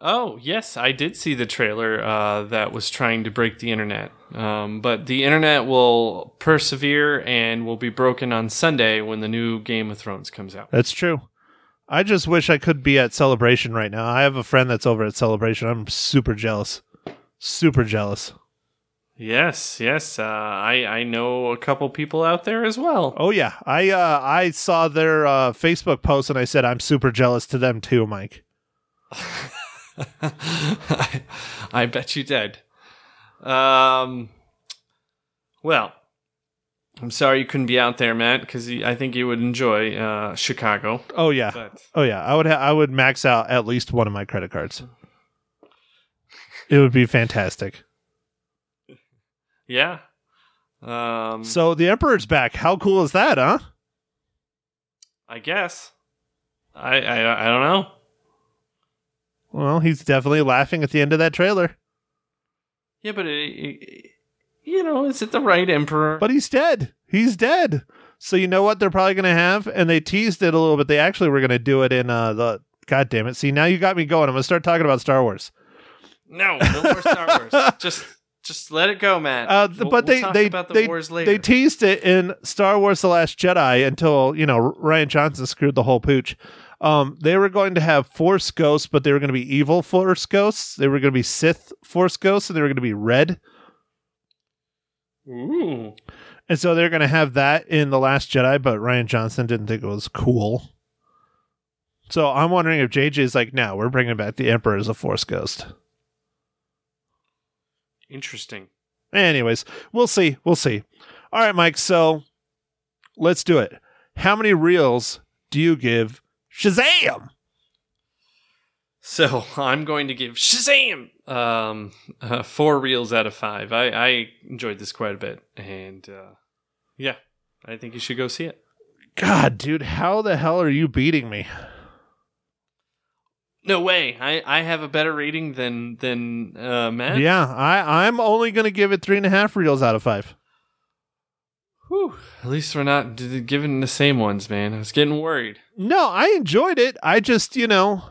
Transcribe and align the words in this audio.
Oh, 0.00 0.38
yes, 0.40 0.76
I 0.76 0.92
did 0.92 1.16
see 1.16 1.34
the 1.34 1.46
trailer 1.46 2.00
uh, 2.02 2.44
that 2.44 2.72
was 2.72 2.88
trying 2.88 3.24
to 3.24 3.30
break 3.30 3.58
the 3.58 3.72
internet. 3.72 4.12
Um, 4.32 4.80
but 4.80 5.06
the 5.06 5.24
internet 5.24 5.66
will 5.66 6.36
persevere 6.38 7.22
and 7.22 7.66
will 7.66 7.76
be 7.76 7.88
broken 7.88 8.32
on 8.32 8.48
Sunday 8.48 9.00
when 9.00 9.20
the 9.20 9.28
new 9.28 9.60
Game 9.60 9.90
of 9.90 9.98
Thrones 9.98 10.30
comes 10.30 10.54
out. 10.54 10.70
That's 10.70 10.92
true. 10.92 11.22
I 11.88 12.04
just 12.04 12.28
wish 12.28 12.48
I 12.48 12.58
could 12.58 12.82
be 12.82 12.98
at 12.98 13.12
Celebration 13.12 13.72
right 13.72 13.90
now. 13.90 14.06
I 14.06 14.22
have 14.22 14.36
a 14.36 14.44
friend 14.44 14.70
that's 14.70 14.86
over 14.86 15.04
at 15.04 15.16
Celebration. 15.16 15.66
I'm 15.66 15.88
super 15.88 16.34
jealous. 16.34 16.82
Super 17.40 17.82
jealous. 17.82 18.34
Yes, 19.16 19.80
yes. 19.80 20.20
Uh, 20.20 20.22
I, 20.22 20.86
I 20.86 21.02
know 21.02 21.50
a 21.50 21.56
couple 21.56 21.90
people 21.90 22.22
out 22.22 22.44
there 22.44 22.64
as 22.64 22.78
well. 22.78 23.14
Oh 23.16 23.30
yeah, 23.30 23.54
I 23.64 23.90
uh, 23.90 24.20
I 24.22 24.52
saw 24.52 24.86
their 24.86 25.26
uh, 25.26 25.52
Facebook 25.52 26.02
post 26.02 26.30
and 26.30 26.38
I 26.38 26.44
said 26.44 26.64
I'm 26.64 26.78
super 26.78 27.10
jealous 27.10 27.44
to 27.48 27.58
them 27.58 27.80
too, 27.80 28.06
Mike. 28.06 28.44
I, 30.22 31.22
I 31.72 31.86
bet 31.86 32.14
you 32.16 32.24
did. 32.24 32.58
Um, 33.42 34.28
well, 35.62 35.92
I'm 37.00 37.10
sorry 37.10 37.38
you 37.40 37.44
couldn't 37.44 37.66
be 37.66 37.78
out 37.78 37.98
there, 37.98 38.14
Matt, 38.14 38.40
because 38.40 38.68
I 38.68 38.94
think 38.94 39.14
you 39.14 39.26
would 39.28 39.40
enjoy 39.40 39.94
uh, 39.96 40.34
Chicago. 40.34 41.02
Oh 41.14 41.30
yeah, 41.30 41.50
But 41.54 41.80
oh 41.94 42.02
yeah. 42.02 42.24
I 42.24 42.34
would 42.34 42.46
ha- 42.46 42.54
I 42.58 42.72
would 42.72 42.90
max 42.90 43.24
out 43.24 43.50
at 43.50 43.66
least 43.66 43.92
one 43.92 44.06
of 44.06 44.12
my 44.12 44.24
credit 44.24 44.50
cards. 44.50 44.82
It 46.68 46.78
would 46.78 46.92
be 46.92 47.06
fantastic. 47.06 47.82
yeah. 49.66 50.00
Um, 50.82 51.42
So 51.44 51.74
the 51.74 51.88
Emperor's 51.88 52.26
back. 52.26 52.54
How 52.56 52.76
cool 52.76 53.02
is 53.02 53.12
that, 53.12 53.38
huh? 53.38 53.58
I 55.28 55.38
guess. 55.40 55.92
I, 56.74 57.00
I 57.00 57.46
I 57.46 57.48
don't 57.48 57.62
know. 57.62 57.90
Well, 59.58 59.80
he's 59.80 60.04
definitely 60.04 60.42
laughing 60.42 60.84
at 60.84 60.90
the 60.90 61.00
end 61.00 61.12
of 61.12 61.18
that 61.18 61.32
trailer. 61.32 61.76
Yeah, 63.02 63.12
but 63.12 63.26
it, 63.26 63.30
it, 63.30 64.10
you 64.64 64.84
know, 64.84 65.04
is 65.04 65.20
it 65.20 65.32
the 65.32 65.40
right 65.40 65.68
emperor? 65.68 66.18
But 66.18 66.30
he's 66.30 66.48
dead. 66.48 66.94
He's 67.08 67.36
dead. 67.36 67.82
So 68.18 68.36
you 68.36 68.46
know 68.46 68.62
what 68.62 68.78
they're 68.78 68.90
probably 68.90 69.14
going 69.14 69.24
to 69.24 69.30
have, 69.30 69.66
and 69.68 69.90
they 69.90 69.98
teased 70.00 70.42
it 70.42 70.54
a 70.54 70.58
little 70.58 70.76
bit. 70.76 70.86
They 70.88 70.98
actually 70.98 71.30
were 71.30 71.40
going 71.40 71.50
to 71.50 71.58
do 71.58 71.82
it 71.82 71.92
in 71.92 72.08
uh, 72.10 72.32
the. 72.34 72.60
God 72.86 73.08
damn 73.08 73.26
it! 73.26 73.34
See, 73.34 73.50
now 73.52 73.64
you 73.66 73.78
got 73.78 73.96
me 73.96 74.04
going. 74.04 74.28
I'm 74.28 74.34
going 74.34 74.40
to 74.40 74.44
start 74.44 74.62
talking 74.62 74.84
about 74.84 75.00
Star 75.00 75.22
Wars. 75.22 75.50
no, 76.28 76.56
no 76.58 76.82
more 76.82 77.00
Star 77.02 77.26
Wars. 77.50 77.72
just 77.78 78.04
just 78.44 78.70
let 78.70 78.88
it 78.90 78.98
go, 78.98 79.20
man. 79.20 79.46
Uh, 79.48 79.68
We'll- 79.78 79.90
but 79.90 80.06
we'll 80.06 80.14
they 80.14 80.20
talk 80.22 80.34
they 80.34 80.46
about 80.46 80.68
the 80.68 80.74
they, 80.74 80.86
wars 80.86 81.10
later. 81.10 81.30
they 81.30 81.38
teased 81.38 81.82
it 81.82 82.02
in 82.02 82.32
Star 82.44 82.78
Wars: 82.78 83.00
The 83.02 83.08
Last 83.08 83.38
Jedi 83.38 83.86
until 83.86 84.34
you 84.36 84.46
know 84.46 84.72
Rian 84.82 85.08
Johnson 85.08 85.46
screwed 85.46 85.74
the 85.74 85.82
whole 85.82 86.00
pooch. 86.00 86.36
Um, 86.80 87.18
they 87.20 87.36
were 87.36 87.48
going 87.48 87.74
to 87.74 87.80
have 87.80 88.06
Force 88.06 88.50
ghosts, 88.50 88.86
but 88.86 89.02
they 89.02 89.12
were 89.12 89.18
going 89.18 89.28
to 89.28 89.32
be 89.32 89.54
evil 89.54 89.82
Force 89.82 90.26
ghosts. 90.26 90.76
They 90.76 90.86
were 90.86 91.00
going 91.00 91.12
to 91.12 91.18
be 91.18 91.22
Sith 91.22 91.72
Force 91.82 92.16
ghosts, 92.16 92.48
and 92.48 92.56
they 92.56 92.60
were 92.60 92.68
going 92.68 92.76
to 92.76 92.82
be 92.82 92.94
red. 92.94 93.40
Ooh. 95.28 95.94
And 96.48 96.58
so 96.58 96.74
they're 96.74 96.88
going 96.88 97.00
to 97.00 97.08
have 97.08 97.34
that 97.34 97.68
in 97.68 97.90
The 97.90 97.98
Last 97.98 98.30
Jedi, 98.30 98.62
but 98.62 98.78
Rian 98.78 99.06
Johnson 99.06 99.46
didn't 99.46 99.66
think 99.66 99.82
it 99.82 99.86
was 99.86 100.08
cool. 100.08 100.70
So 102.10 102.30
I'm 102.30 102.50
wondering 102.50 102.80
if 102.80 102.90
JJ 102.90 103.18
is 103.18 103.34
like, 103.34 103.52
no, 103.52 103.76
we're 103.76 103.90
bringing 103.90 104.16
back 104.16 104.36
the 104.36 104.50
Emperor 104.50 104.76
as 104.76 104.88
a 104.88 104.94
Force 104.94 105.24
ghost. 105.24 105.66
Interesting. 108.08 108.68
Anyways, 109.12 109.64
we'll 109.92 110.06
see. 110.06 110.38
We'll 110.44 110.56
see. 110.56 110.84
All 111.32 111.40
right, 111.40 111.54
Mike. 111.54 111.76
So 111.76 112.22
let's 113.16 113.44
do 113.44 113.58
it. 113.58 113.78
How 114.16 114.34
many 114.34 114.54
reels 114.54 115.20
do 115.50 115.60
you 115.60 115.76
give 115.76 116.22
Shazam? 116.52 117.28
So 119.00 119.44
I'm 119.56 119.84
going 119.84 120.08
to 120.08 120.14
give 120.14 120.34
Shazam 120.34 121.10
um, 121.26 121.92
uh, 122.20 122.42
four 122.42 122.78
reels 122.78 123.12
out 123.12 123.26
of 123.26 123.34
five. 123.34 123.72
I, 123.72 123.88
I 123.88 124.28
enjoyed 124.48 124.78
this 124.78 124.92
quite 124.92 125.14
a 125.14 125.18
bit, 125.18 125.42
and 125.56 126.06
uh, 126.08 126.34
yeah, 126.96 127.16
I 127.64 127.76
think 127.76 127.94
you 127.94 128.00
should 128.00 128.16
go 128.16 128.28
see 128.28 128.44
it. 128.44 128.60
God, 129.14 129.58
dude, 129.58 129.82
how 129.82 130.22
the 130.22 130.36
hell 130.36 130.60
are 130.60 130.68
you 130.68 130.88
beating 130.88 131.30
me? 131.30 131.46
No 133.64 133.80
way. 133.80 134.16
I, 134.20 134.42
I 134.46 134.62
have 134.62 134.82
a 134.82 134.88
better 134.88 135.12
rating 135.12 135.54
than 135.54 135.96
than 135.96 136.56
uh, 136.56 136.90
Matt. 136.90 137.18
Yeah, 137.18 137.46
I 137.46 138.06
I'm 138.06 138.20
only 138.20 138.50
gonna 138.52 138.70
give 138.70 138.92
it 138.92 139.02
three 139.02 139.16
and 139.16 139.26
a 139.26 139.30
half 139.30 139.56
reels 139.56 139.82
out 139.82 139.94
of 139.94 140.02
five. 140.02 140.34
Whew. 141.88 142.14
At 142.42 142.50
least 142.50 142.74
we're 142.76 142.82
not 142.84 143.16
d- 143.16 143.40
giving 143.40 143.80
the 143.80 143.86
same 143.86 144.18
ones, 144.18 144.48
man. 144.50 144.74
I 144.74 144.78
was 144.78 144.92
getting 144.92 145.20
worried. 145.20 145.58
No, 145.76 146.08
I 146.10 146.26
enjoyed 146.36 146.78
it. 146.78 146.96
I 147.02 147.20
just 147.20 147.56
you 147.56 147.66
know, 147.66 148.02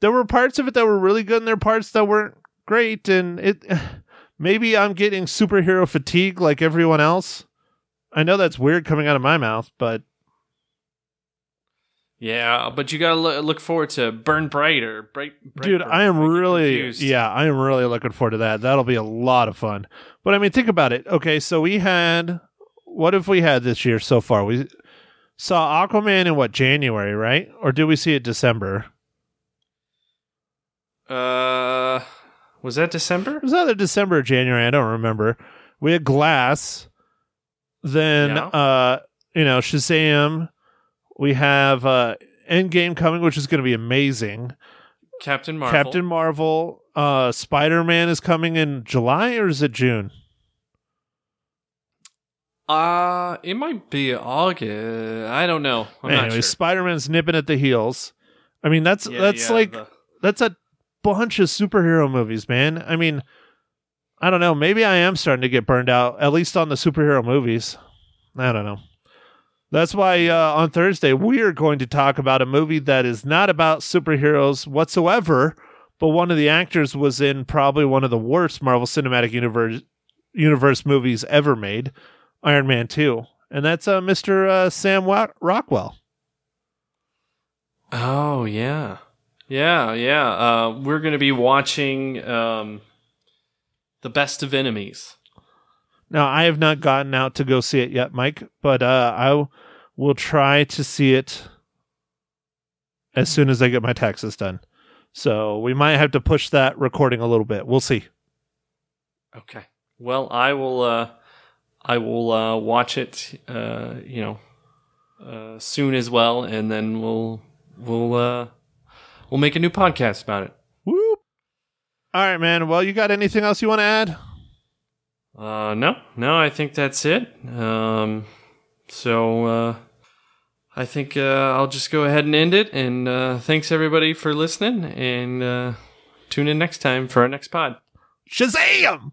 there 0.00 0.12
were 0.12 0.24
parts 0.24 0.58
of 0.58 0.68
it 0.68 0.74
that 0.74 0.86
were 0.86 0.98
really 0.98 1.22
good, 1.24 1.38
and 1.38 1.46
there 1.46 1.54
were 1.56 1.60
parts 1.60 1.90
that 1.92 2.06
weren't 2.06 2.34
great, 2.66 3.08
and 3.08 3.38
it. 3.40 3.64
Maybe 4.40 4.76
I'm 4.76 4.92
getting 4.92 5.24
superhero 5.24 5.88
fatigue 5.88 6.40
like 6.40 6.62
everyone 6.62 7.00
else. 7.00 7.44
I 8.12 8.22
know 8.22 8.36
that's 8.36 8.56
weird 8.56 8.84
coming 8.84 9.08
out 9.08 9.16
of 9.16 9.22
my 9.22 9.36
mouth, 9.36 9.68
but 9.78 10.02
Yeah, 12.20 12.70
but 12.74 12.92
you 12.92 13.00
gotta 13.00 13.16
look, 13.16 13.44
look 13.44 13.58
forward 13.60 13.90
to 13.90 14.12
Burn 14.12 14.46
Bright 14.46 14.84
or 14.84 15.02
Bright. 15.02 15.32
dude 15.60 15.82
i 15.82 16.04
am 16.04 16.18
really 16.20 16.76
confused. 16.76 17.02
yeah 17.02 17.28
i 17.30 17.46
am 17.46 17.56
really 17.58 17.84
looking 17.84 18.12
forward 18.12 18.30
to 18.32 18.36
that 18.38 18.60
that'll 18.60 18.84
be 18.84 18.94
a 18.94 19.02
lot 19.02 19.48
of 19.48 19.56
fun 19.56 19.86
but 20.22 20.34
i 20.34 20.38
mean 20.38 20.50
think 20.52 20.68
about 20.68 20.92
it 20.92 21.04
okay 21.08 21.40
so 21.40 21.60
we 21.60 21.78
had 21.78 22.40
what 22.98 23.14
have 23.14 23.28
we 23.28 23.40
had 23.42 23.62
this 23.62 23.84
year 23.84 23.98
so 24.00 24.20
far 24.20 24.44
we 24.44 24.66
saw 25.36 25.86
aquaman 25.86 26.26
in 26.26 26.34
what 26.34 26.50
january 26.50 27.14
right 27.14 27.48
or 27.62 27.70
did 27.70 27.84
we 27.84 27.94
see 27.96 28.14
it 28.14 28.24
december 28.24 28.86
Uh, 31.08 32.00
was 32.62 32.74
that 32.74 32.90
December? 32.90 33.36
it 33.36 33.42
was 33.42 33.54
either 33.54 33.74
december 33.74 34.18
or 34.18 34.22
january 34.22 34.64
i 34.66 34.70
don't 34.70 34.90
remember 34.90 35.38
we 35.80 35.92
had 35.92 36.04
glass 36.04 36.88
then 37.82 38.30
Yeah. 38.36 38.46
uh 38.48 38.98
you 39.34 39.44
know 39.44 39.60
shazam 39.60 40.48
we 41.18 41.34
have 41.34 41.86
uh 41.86 42.16
endgame 42.50 42.94
coming 42.96 43.22
which 43.22 43.36
is 43.38 43.46
going 43.46 43.58
to 43.58 43.64
be 43.64 43.74
amazing 43.74 44.52
Captain 45.20 45.58
Marvel. 45.58 45.82
Captain 45.82 46.04
Marvel, 46.04 46.80
uh, 46.94 47.32
Spider 47.32 47.82
Man 47.82 48.08
is 48.08 48.20
coming 48.20 48.54
in 48.54 48.84
July 48.84 49.34
or 49.34 49.48
is 49.48 49.62
it 49.62 49.72
June? 49.72 50.12
Uh, 52.68 53.38
it 53.42 53.54
might 53.54 53.88
be 53.90 54.14
August. 54.14 55.30
I 55.30 55.46
don't 55.46 55.62
know. 55.62 55.86
I'm 56.02 56.10
not 56.10 56.18
anyway, 56.24 56.36
sure. 56.36 56.42
Spider 56.42 56.84
Man's 56.84 57.08
nipping 57.08 57.34
at 57.34 57.46
the 57.46 57.56
heels. 57.56 58.12
I 58.62 58.68
mean, 58.68 58.82
that's 58.82 59.06
Yeah, 59.08 59.20
that's 59.20 59.48
yeah, 59.48 59.54
like 59.54 59.72
the- 59.72 59.88
that's 60.20 60.40
a 60.40 60.56
bunch 61.02 61.38
of 61.38 61.48
superhero 61.48 62.10
movies, 62.10 62.48
man. 62.48 62.84
I 62.86 62.96
mean, 62.96 63.22
I 64.20 64.30
don't 64.30 64.40
know. 64.40 64.54
Maybe 64.54 64.84
I 64.84 64.96
am 64.96 65.16
starting 65.16 65.42
to 65.42 65.48
get 65.48 65.64
burned 65.66 65.88
out, 65.88 66.20
at 66.20 66.32
least 66.32 66.56
on 66.56 66.68
the 66.68 66.74
superhero 66.74 67.24
movies. 67.24 67.78
I 68.36 68.52
don't 68.52 68.64
know. 68.64 68.78
That's 69.70 69.94
why 69.94 70.26
uh, 70.26 70.54
on 70.54 70.70
Thursday 70.70 71.12
we 71.12 71.40
are 71.40 71.52
going 71.52 71.78
to 71.78 71.86
talk 71.86 72.18
about 72.18 72.42
a 72.42 72.46
movie 72.46 72.78
that 72.80 73.04
is 73.06 73.24
not 73.24 73.48
about 73.50 73.80
superheroes 73.80 74.66
whatsoever, 74.66 75.54
but 76.00 76.08
one 76.08 76.30
of 76.30 76.36
the 76.36 76.48
actors 76.48 76.96
was 76.96 77.20
in 77.20 77.44
probably 77.44 77.84
one 77.84 78.02
of 78.02 78.10
the 78.10 78.18
worst 78.18 78.62
Marvel 78.62 78.86
Cinematic 78.86 79.30
Universe 79.32 79.82
universe 80.34 80.84
movies 80.86 81.24
ever 81.24 81.54
made, 81.56 81.92
Iron 82.42 82.66
Man 82.66 82.86
Two, 82.88 83.24
and 83.50 83.64
that's 83.64 83.88
uh, 83.88 84.00
Mr. 84.00 84.48
Uh, 84.48 84.70
Sam 84.70 85.04
Wa- 85.04 85.28
Rockwell. 85.40 85.96
Oh 87.92 88.44
yeah, 88.44 88.98
yeah, 89.48 89.92
yeah. 89.94 90.28
Uh, 90.30 90.80
we're 90.82 91.00
gonna 91.00 91.18
be 91.18 91.32
watching 91.32 92.22
um, 92.28 92.80
the 94.02 94.10
Best 94.10 94.42
of 94.42 94.52
Enemies. 94.54 95.16
Now, 96.10 96.26
I 96.26 96.44
have 96.44 96.58
not 96.58 96.80
gotten 96.80 97.12
out 97.12 97.34
to 97.34 97.44
go 97.44 97.60
see 97.60 97.80
it 97.80 97.90
yet, 97.90 98.14
Mike, 98.14 98.42
but 98.62 98.82
uh, 98.82 99.14
I 99.16 99.28
w- 99.28 99.48
will 99.94 100.14
try 100.14 100.64
to 100.64 100.82
see 100.82 101.12
it 101.14 101.42
as 103.14 103.28
soon 103.28 103.50
as 103.50 103.60
I 103.60 103.68
get 103.68 103.82
my 103.82 103.92
taxes 103.92 104.34
done. 104.34 104.60
So 105.12 105.58
we 105.58 105.74
might 105.74 105.98
have 105.98 106.12
to 106.12 106.20
push 106.20 106.48
that 106.48 106.78
recording 106.78 107.20
a 107.20 107.26
little 107.26 107.44
bit. 107.44 107.66
We'll 107.66 107.80
see. 107.80 108.04
Okay. 109.36 109.64
Well, 109.98 110.28
I 110.30 110.54
will. 110.54 110.80
Uh, 110.82 111.10
I 111.88 111.98
will 111.98 112.30
uh, 112.30 112.56
watch 112.56 112.98
it. 112.98 113.40
Uh, 113.48 113.94
you 114.04 114.20
know, 114.20 114.38
uh, 115.24 115.58
soon 115.58 115.94
as 115.94 116.10
well, 116.10 116.44
and 116.44 116.70
then 116.70 117.00
we'll 117.00 117.40
we'll 117.78 118.14
uh, 118.14 118.48
we'll 119.30 119.40
make 119.40 119.56
a 119.56 119.58
new 119.58 119.70
podcast 119.70 120.22
about 120.22 120.44
it. 120.44 120.52
Whoop. 120.84 121.20
All 122.14 122.22
right, 122.22 122.36
man. 122.36 122.68
Well, 122.68 122.82
you 122.82 122.92
got 122.92 123.10
anything 123.10 123.42
else 123.42 123.62
you 123.62 123.68
want 123.68 123.80
to 123.80 123.84
add? 123.84 124.16
Uh, 125.36 125.74
no, 125.74 125.96
no, 126.16 126.36
I 126.36 126.50
think 126.50 126.74
that's 126.74 127.04
it. 127.04 127.28
Um, 127.48 128.24
so 128.88 129.44
uh, 129.46 129.76
I 130.74 130.84
think 130.84 131.16
uh, 131.16 131.54
I'll 131.56 131.68
just 131.68 131.90
go 131.90 132.04
ahead 132.04 132.24
and 132.24 132.34
end 132.34 132.54
it. 132.54 132.70
And 132.72 133.06
uh, 133.08 133.38
thanks 133.38 133.70
everybody 133.70 134.14
for 134.14 134.34
listening. 134.34 134.84
And 134.84 135.42
uh, 135.42 135.72
tune 136.28 136.48
in 136.48 136.58
next 136.58 136.78
time 136.78 137.08
for 137.08 137.22
our 137.22 137.28
next 137.28 137.48
pod. 137.48 137.76
Shazam! 138.30 139.12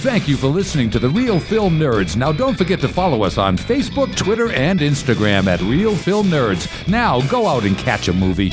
Thank 0.00 0.28
you 0.28 0.36
for 0.36 0.46
listening 0.46 0.90
to 0.90 1.00
The 1.00 1.08
Real 1.08 1.40
Film 1.40 1.76
Nerds. 1.76 2.16
Now, 2.16 2.30
don't 2.30 2.56
forget 2.56 2.78
to 2.80 2.88
follow 2.88 3.24
us 3.24 3.36
on 3.36 3.56
Facebook, 3.58 4.14
Twitter, 4.14 4.52
and 4.52 4.78
Instagram 4.78 5.48
at 5.48 5.60
Real 5.60 5.96
Film 5.96 6.28
Nerds. 6.28 6.86
Now, 6.86 7.20
go 7.22 7.48
out 7.48 7.64
and 7.64 7.76
catch 7.76 8.06
a 8.06 8.12
movie. 8.12 8.50